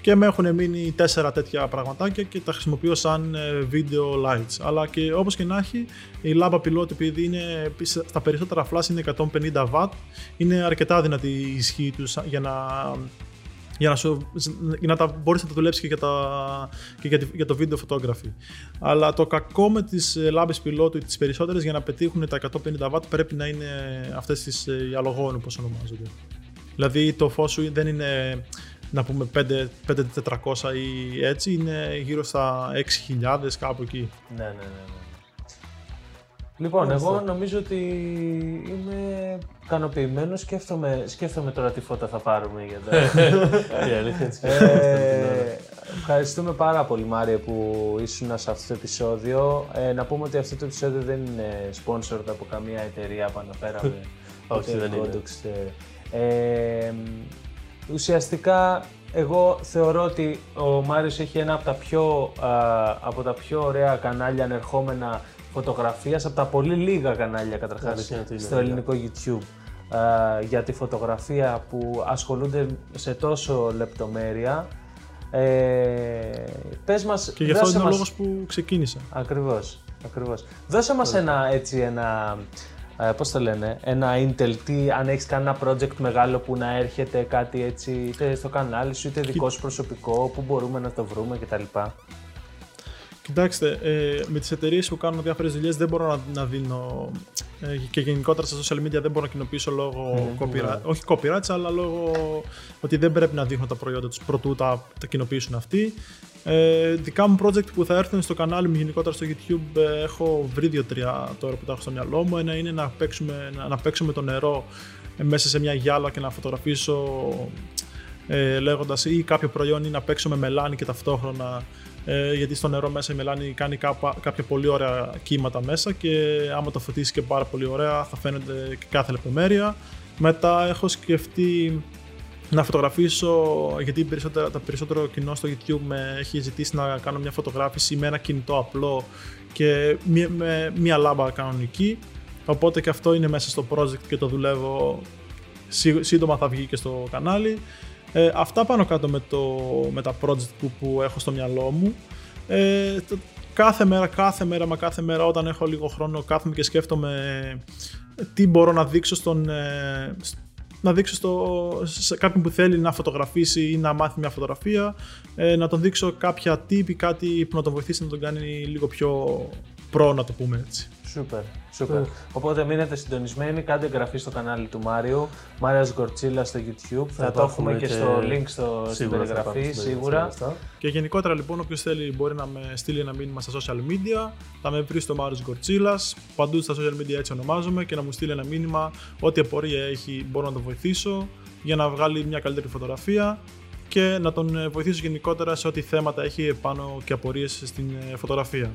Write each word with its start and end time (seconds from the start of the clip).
Και 0.00 0.14
με 0.14 0.26
έχουν 0.26 0.54
μείνει 0.54 0.92
τέσσερα 0.96 1.32
τέτοια 1.32 1.66
πραγματάκια 1.66 2.22
και 2.22 2.40
τα 2.40 2.52
χρησιμοποιώ 2.52 2.94
σαν 2.94 3.34
ε, 3.34 3.68
video 3.72 4.26
lights. 4.26 4.56
Αλλά 4.60 4.86
και 4.86 5.12
όπως 5.12 5.36
και 5.36 5.44
να 5.44 5.58
έχει, 5.58 5.86
η 6.22 6.32
λάμπα 6.32 6.60
πιλότ 6.60 6.90
επειδή 6.90 7.24
είναι 7.24 7.72
στα 8.06 8.20
περισσότερα 8.20 8.66
flash 8.70 8.88
είναι 8.90 9.02
150 9.52 9.66
watt, 9.72 9.88
είναι 10.36 10.62
αρκετά 10.62 11.02
δυνατή 11.02 11.28
η 11.28 11.54
ισχύ 11.56 11.92
τους 11.96 12.16
για 12.26 12.40
να, 12.40 12.52
για 13.78 13.88
να, 13.88 13.96
σου, 13.96 14.30
για 14.78 14.88
να 14.88 14.96
τα 14.96 15.06
μπορείς 15.06 15.42
να 15.42 15.48
τα 15.48 15.54
δουλέψεις 15.54 15.80
και 15.80 15.86
για, 15.86 15.96
τα, 15.98 16.68
και 17.00 17.08
για, 17.08 17.18
τη- 17.18 17.26
για 17.34 17.46
το 17.46 17.56
video 17.60 17.74
photography. 17.88 18.32
Αλλά 18.78 19.12
το 19.12 19.26
κακό 19.26 19.70
με 19.70 19.82
τις 19.82 20.16
ε, 20.16 20.30
λάμπες 20.30 20.60
πιλότου, 20.60 20.98
τις 20.98 21.18
περισσότερες 21.18 21.62
για 21.62 21.72
να 21.72 21.82
πετύχουν 21.82 22.28
τα 22.28 22.38
150 22.78 22.90
watt 22.92 23.02
πρέπει 23.08 23.34
να 23.34 23.46
είναι 23.46 23.66
αυτές 24.16 24.42
τις 24.42 24.66
ε, 24.66 24.88
οι 24.90 24.94
αλογόνου 24.94 25.36
όπως 25.40 25.58
ονομάζονται. 25.58 26.10
Δηλαδή 26.74 27.12
το 27.12 27.28
φως 27.28 27.52
σου 27.52 27.72
δεν 27.72 27.86
είναι 27.86 28.42
να 28.90 29.04
πούμε 29.04 29.26
5, 29.34 29.40
5400 29.86 30.74
ή 30.74 31.24
έτσι, 31.24 31.52
είναι 31.52 32.00
γύρω 32.04 32.22
στα 32.22 32.70
6.000 33.20 33.38
κάπου 33.58 33.82
εκεί. 33.82 34.08
Ναι, 34.36 34.42
ναι, 34.44 34.48
ναι. 34.50 34.54
ναι. 34.54 35.07
Λοιπόν, 36.58 36.90
εγώ 36.90 37.22
νομίζω 37.26 37.58
ότι 37.58 37.76
είμαι 38.68 39.38
ικανοποιημένος. 39.64 40.40
Σκέφτομαι, 40.40 41.02
σκέφτομαι 41.06 41.50
τώρα 41.50 41.70
τι 41.70 41.80
φώτα 41.80 42.06
θα 42.06 42.18
πάρουμε 42.18 42.64
για 42.64 42.78
τα. 42.78 42.96
Η 43.90 43.92
αλήθεια 43.92 44.30
είναι 44.42 44.54
ότι 44.54 44.76
ε, 44.86 45.56
Ευχαριστούμε 45.96 46.52
πάρα 46.52 46.84
πολύ 46.84 47.04
Μάριε 47.04 47.36
που 47.36 47.96
ήσουν 48.00 48.38
σε 48.38 48.50
αυτό 48.50 48.68
το 48.68 48.74
επεισόδιο. 48.74 49.66
Ε, 49.74 49.92
να 49.92 50.04
πούμε 50.04 50.24
ότι 50.24 50.38
αυτό 50.38 50.56
το 50.56 50.64
επεισόδιο 50.64 51.00
δεν 51.00 51.26
είναι 51.26 51.70
sponsored 51.84 52.28
από 52.28 52.46
καμία 52.50 52.80
εταιρεία 52.80 53.30
που 53.32 53.38
αναφέραμε. 53.38 53.94
Όχι, 54.48 54.76
δεν 54.76 54.92
είναι. 54.92 55.22
Ε, 56.12 56.92
ουσιαστικά 57.92 58.84
εγώ 59.12 59.58
θεωρώ 59.62 60.02
ότι 60.02 60.40
ο 60.54 60.82
Μάριος 60.82 61.18
έχει 61.18 61.38
ένα 61.38 61.54
από 61.54 61.64
τα 61.64 61.72
πιο, 61.74 62.32
από 63.00 63.22
τα 63.22 63.32
πιο 63.34 63.64
ωραία 63.64 63.96
κανάλια 63.96 64.44
ανερχόμενα 64.44 65.20
φωτογραφίας, 65.58 66.24
από 66.24 66.34
τα 66.34 66.44
πολύ 66.44 66.74
λίγα 66.74 67.14
κανάλια 67.14 67.56
καταρχάς 67.56 68.12
στο 68.36 68.56
ελληνικό 68.56 68.92
YouTube 68.92 69.44
για 70.48 70.62
τη 70.62 70.72
φωτογραφία 70.72 71.64
που 71.70 72.04
ασχολούνται 72.06 72.66
σε 72.94 73.14
τόσο 73.14 73.72
λεπτομέρεια. 73.76 74.68
Ε, 75.30 75.40
πες 76.84 77.04
μας, 77.04 77.32
και 77.34 77.44
γι' 77.44 77.52
αυτό 77.52 77.68
είναι 77.68 77.78
ο 77.78 77.88
λόγος 77.88 78.12
που 78.12 78.44
ξεκίνησα. 78.46 78.98
Ακριβώς, 79.10 79.80
ακριβώς. 80.04 80.44
Δώσε 80.68 80.94
μας 80.94 81.14
ένα, 81.14 81.48
έτσι, 81.52 81.78
ένα, 81.78 82.38
ε, 82.98 83.12
πώς 83.16 83.30
το 83.30 83.40
λένε, 83.40 83.78
ένα 83.82 84.12
Intel, 84.16 84.54
τι, 84.64 84.90
αν 84.90 85.08
έχεις 85.08 85.26
κανένα 85.26 85.56
project 85.64 85.96
μεγάλο 85.98 86.38
που 86.38 86.56
να 86.56 86.76
έρχεται 86.76 87.22
κάτι 87.22 87.62
έτσι, 87.62 87.90
είτε 87.92 88.34
στο 88.34 88.48
κανάλι 88.48 88.94
σου, 88.94 89.08
είτε 89.08 89.20
δικό 89.20 89.50
σου 89.50 89.60
προσωπικό, 89.60 90.30
που 90.34 90.44
μπορούμε 90.46 90.78
να 90.78 90.90
το 90.90 91.04
βρούμε 91.04 91.38
κτλ. 91.38 91.62
Κοιτάξτε, 93.28 93.78
ε, 93.82 94.24
με 94.28 94.38
τις 94.38 94.50
εταιρείες 94.50 94.88
που 94.88 94.96
κάνουν 94.96 95.22
διάφορες 95.22 95.52
δουλειές 95.52 95.76
δεν 95.76 95.88
μπορώ 95.88 96.06
να, 96.06 96.20
να 96.34 96.44
δίνω. 96.44 97.10
Ε, 97.60 97.76
και 97.90 98.00
γενικότερα 98.00 98.46
στα 98.46 98.56
social 98.62 98.80
media 98.80 99.00
δεν 99.00 99.10
μπορώ 99.10 99.20
να 99.26 99.32
κοινοποιήσω 99.32 99.70
λόγω 99.70 100.34
mm, 100.38 100.42
copyright. 100.42 100.74
Yeah. 100.74 100.82
Όχι 100.82 101.02
copyright, 101.06 101.40
αλλά 101.48 101.70
λόγω 101.70 102.12
ότι 102.80 102.96
δεν 102.96 103.12
πρέπει 103.12 103.34
να 103.34 103.44
δείχνω 103.44 103.66
τα 103.66 103.74
προϊόντα 103.74 104.08
τους 104.08 104.18
προτού 104.26 104.54
τα, 104.54 104.86
τα 105.00 105.06
κοινοποιήσουν 105.06 105.54
αυτοί. 105.54 105.94
Ε, 106.44 106.94
δικά 106.94 107.28
μου 107.28 107.36
project 107.42 107.72
που 107.74 107.84
θα 107.84 107.96
έρθουν 107.96 108.22
στο 108.22 108.34
κανάλι 108.34 108.68
μου 108.68 108.76
γενικότερα 108.76 109.14
στο 109.14 109.26
YouTube 109.26 109.80
ε, 109.80 110.02
έχω 110.02 110.48
βρει 110.54 110.68
δύο-τρία 110.68 111.36
τώρα 111.40 111.56
που 111.56 111.64
τα 111.64 111.72
έχω 111.72 111.80
στο 111.80 111.90
μυαλό 111.90 112.22
μου. 112.22 112.36
Ένα 112.36 112.56
είναι 112.56 112.72
να 112.72 112.88
παίξουμε, 112.88 113.50
να, 113.56 113.68
να 113.68 113.76
παίξουμε 113.76 114.12
το 114.12 114.22
νερό 114.22 114.64
ε, 115.16 115.22
μέσα 115.22 115.48
σε 115.48 115.58
μια 115.58 115.74
γυάλα 115.74 116.10
και 116.10 116.20
να 116.20 116.30
φωτογραφίσω 116.30 117.28
ε, 118.26 118.58
λέγοντας 118.58 119.04
ή 119.04 119.22
κάποιο 119.22 119.48
προϊόν 119.48 119.84
ή 119.84 119.88
να 119.88 120.00
παίξω 120.00 120.28
με 120.28 120.36
μελάνι 120.36 120.76
και 120.76 120.84
ταυτόχρονα 120.84 121.62
ε, 122.10 122.34
γιατί 122.34 122.54
στο 122.54 122.68
νερό 122.68 122.90
μέσα 122.90 123.12
η 123.12 123.16
μελάνη 123.16 123.52
κάνει 123.52 123.76
κάπα, 123.76 124.14
κάποια 124.20 124.44
πολύ 124.44 124.66
ωραία 124.66 125.14
κύματα 125.22 125.62
μέσα 125.64 125.92
και 125.92 126.38
άμα 126.56 126.70
το 126.70 126.78
φωτίσει 126.78 127.12
και 127.12 127.22
πάρα 127.22 127.44
πολύ 127.44 127.66
ωραία 127.66 128.04
θα 128.04 128.16
φαίνεται 128.16 128.76
και 128.78 128.86
κάθε 128.90 129.12
λεπτομέρεια. 129.12 129.76
Μετά 130.18 130.66
έχω 130.68 130.88
σκεφτεί 130.88 131.82
να 132.50 132.62
φωτογραφίσω, 132.62 133.56
γιατί 133.82 134.04
περισσότερα, 134.04 134.50
το 134.50 134.58
περισσότερο 134.58 135.06
κοινό 135.06 135.34
στο 135.34 135.48
YouTube 135.48 135.80
με 135.86 136.16
έχει 136.18 136.40
ζητήσει 136.40 136.76
να 136.76 136.98
κάνω 136.98 137.18
μια 137.18 137.30
φωτογράφηση 137.30 137.96
με 137.96 138.06
ένα 138.06 138.18
κινητό 138.18 138.58
απλό 138.58 139.04
και 139.52 139.96
με 140.36 140.72
μια 140.76 140.98
λάμπα 140.98 141.30
κανονική. 141.30 141.98
Οπότε 142.44 142.80
και 142.80 142.90
αυτό 142.90 143.14
είναι 143.14 143.28
μέσα 143.28 143.50
στο 143.50 143.66
project 143.70 144.06
και 144.08 144.16
το 144.16 144.26
δουλεύω. 144.26 145.02
Σύντομα 146.00 146.36
θα 146.36 146.48
βγει 146.48 146.66
και 146.66 146.76
στο 146.76 147.04
κανάλι. 147.10 147.58
Ε, 148.12 148.30
αυτά 148.34 148.64
πάνω 148.64 148.84
κάτω 148.84 149.08
με, 149.08 149.22
το, 149.28 149.58
με 149.92 150.02
τα 150.02 150.14
project 150.20 150.48
που, 150.60 150.70
που 150.80 151.02
έχω 151.02 151.18
στο 151.18 151.30
μυαλό 151.30 151.70
μου. 151.70 151.94
Ε, 152.48 152.96
κάθε 153.52 153.84
μέρα, 153.84 154.06
κάθε 154.06 154.44
μέρα, 154.44 154.66
μα 154.66 154.76
κάθε 154.76 155.02
μέρα 155.02 155.26
όταν 155.26 155.46
έχω 155.46 155.66
λίγο 155.66 155.88
χρόνο 155.88 156.22
κάθομαι 156.22 156.54
και 156.54 156.62
σκέφτομαι 156.62 157.12
τι 158.34 158.46
μπορώ 158.46 158.72
να 158.72 158.84
δείξω 158.84 159.14
στον, 159.14 159.48
ε, 159.48 160.16
να 160.80 160.92
δείξω 160.92 161.14
στο, 161.14 161.82
σε 161.84 162.16
κάποιον 162.16 162.42
που 162.42 162.50
θέλει 162.50 162.78
να 162.78 162.92
φωτογραφίσει 162.92 163.70
ή 163.70 163.76
να 163.76 163.92
μάθει 163.92 164.20
μια 164.20 164.30
φωτογραφία, 164.30 164.94
ε, 165.36 165.56
να 165.56 165.68
τον 165.68 165.80
δείξω 165.80 166.12
κάποια 166.12 166.64
tip 166.70 166.88
ή 166.88 166.94
κάτι 166.94 167.46
που 167.50 167.56
να 167.56 167.62
τον 167.62 167.72
βοηθήσει 167.72 168.02
να 168.02 168.08
τον 168.08 168.20
κάνει 168.20 168.64
λίγο 168.66 168.86
πιο 168.86 169.38
προ, 169.90 170.12
να 170.12 170.24
το 170.24 170.32
πούμε 170.32 170.64
έτσι. 170.66 170.88
Σούπερ. 171.12 171.42
Super. 171.78 172.04
Οπότε 172.32 172.64
μείνετε 172.64 172.96
συντονισμένοι, 172.96 173.62
κάντε 173.62 173.86
εγγραφή 173.86 174.18
στο 174.18 174.30
κανάλι 174.30 174.66
του 174.66 174.78
Μάριου, 174.78 175.28
Μάριας 175.60 175.92
Γκορτσίλας 175.94 176.48
στο 176.48 176.60
YouTube. 176.68 177.06
Θα, 177.08 177.32
το 177.32 177.42
έχουμε 177.42 177.74
και, 177.74 177.86
στο 177.86 178.18
link 178.22 178.42
στο, 178.44 178.88
στην 178.92 179.10
περιγραφή, 179.10 179.72
σίγουρα. 179.72 180.28
Και 180.78 180.88
γενικότερα 180.88 181.34
λοιπόν, 181.34 181.60
όποιος 181.60 181.82
θέλει 181.82 182.12
μπορεί 182.16 182.34
να 182.34 182.46
με 182.46 182.72
στείλει 182.74 183.00
ένα 183.00 183.14
μήνυμα 183.14 183.40
στα 183.40 183.52
social 183.60 183.76
media. 183.76 184.30
Θα 184.62 184.70
με 184.70 184.80
βρει 184.80 185.00
στο 185.00 185.14
Μάριος 185.14 185.42
Γκορτσίλας. 185.42 186.16
Παντού 186.36 186.60
στα 186.60 186.74
social 186.74 187.00
media 187.00 187.14
έτσι 187.18 187.32
ονομάζομαι 187.32 187.84
και 187.84 187.94
να 187.94 188.02
μου 188.02 188.12
στείλει 188.12 188.30
ένα 188.30 188.44
μήνυμα. 188.44 188.90
Ό,τι 189.20 189.40
απορία 189.40 189.84
έχει 189.84 190.26
μπορώ 190.30 190.46
να 190.46 190.52
το 190.52 190.60
βοηθήσω 190.60 191.28
για 191.62 191.76
να 191.76 191.88
βγάλει 191.88 192.24
μια 192.24 192.40
καλύτερη 192.40 192.68
φωτογραφία 192.68 193.38
και 193.88 194.18
να 194.20 194.32
τον 194.32 194.70
βοηθήσω 194.70 195.00
γενικότερα 195.02 195.54
σε 195.54 195.68
ό,τι 195.68 195.80
θέματα 195.80 196.22
έχει 196.22 196.54
πάνω 196.54 197.00
και 197.04 197.12
απορίες 197.12 197.62
στην 197.64 197.90
ε, 198.12 198.16
φωτογραφία. 198.16 198.70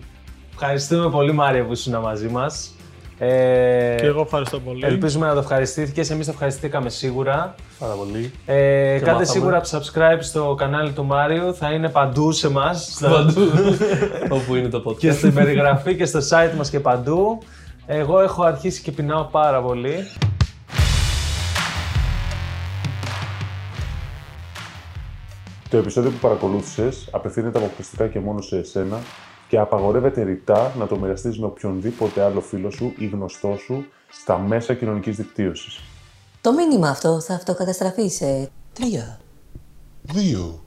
Ευχαριστούμε 0.53 1.09
πολύ 1.09 1.31
Μάρια 1.31 1.65
που 1.65 1.71
ήσουν 1.71 1.99
μαζί 1.99 2.27
μας. 2.27 2.73
Ε, 3.17 3.95
και 3.99 4.05
εγώ 4.05 4.21
ευχαριστώ 4.21 4.59
πολύ. 4.59 4.85
Ελπίζουμε 4.85 5.27
να 5.27 5.33
το 5.33 5.39
ευχαριστήθηκες. 5.39 6.09
Εμείς 6.09 6.25
το 6.25 6.31
ευχαριστήκαμε 6.31 6.89
σίγουρα. 6.89 7.55
Πάρα 7.79 7.93
πολύ. 7.93 8.31
Ε, 8.45 8.99
κάντε 9.03 9.25
σίγουρα 9.25 9.61
subscribe 9.63 10.19
στο 10.19 10.55
κανάλι 10.57 10.91
του 10.91 11.05
Μάριου. 11.05 11.55
Θα 11.55 11.71
είναι 11.71 11.89
παντού 11.89 12.31
σε 12.31 12.47
εμά. 12.47 12.71
Παντού. 12.99 13.41
Όπου 14.37 14.55
είναι 14.55 14.67
το 14.67 14.83
podcast. 14.85 14.97
Και 14.97 15.11
στην 15.11 15.33
περιγραφή 15.33 15.95
και 15.95 16.05
στο 16.05 16.19
site 16.29 16.55
μας 16.57 16.69
και 16.69 16.79
παντού. 16.79 17.37
Εγώ 17.85 18.21
έχω 18.21 18.43
αρχίσει 18.43 18.81
και 18.81 18.91
πεινάω 18.91 19.23
πάρα 19.23 19.61
πολύ. 19.61 19.95
Το 25.69 25.77
επεισόδιο 25.77 26.11
που 26.11 26.17
παρακολούθησες 26.17 27.07
απευθύνεται 27.11 27.57
αποκλειστικά 27.57 28.07
και 28.07 28.19
μόνο 28.19 28.41
σε 28.41 28.57
εσένα 28.57 28.99
και 29.53 29.59
απαγορεύεται 29.59 30.23
ρητά 30.23 30.73
να 30.77 30.87
το 30.87 30.97
μοιραστείς 30.99 31.39
με 31.39 31.45
οποιονδήποτε 31.45 32.21
άλλο 32.21 32.41
φίλο 32.41 32.69
σου 32.71 32.93
ή 32.97 33.05
γνωστό 33.05 33.55
σου 33.65 33.85
στα 34.09 34.37
μέσα 34.37 34.73
κοινωνικής 34.73 35.17
δικτύωσης. 35.17 35.79
Το 36.41 36.53
μήνυμα 36.53 36.89
αυτό 36.89 37.19
θα 37.19 37.33
αυτοκαταστραφεί 37.33 38.07
σε 38.07 38.49
τρία, 38.73 39.19
δύο, 40.01 40.63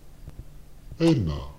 ένα. 0.98 1.55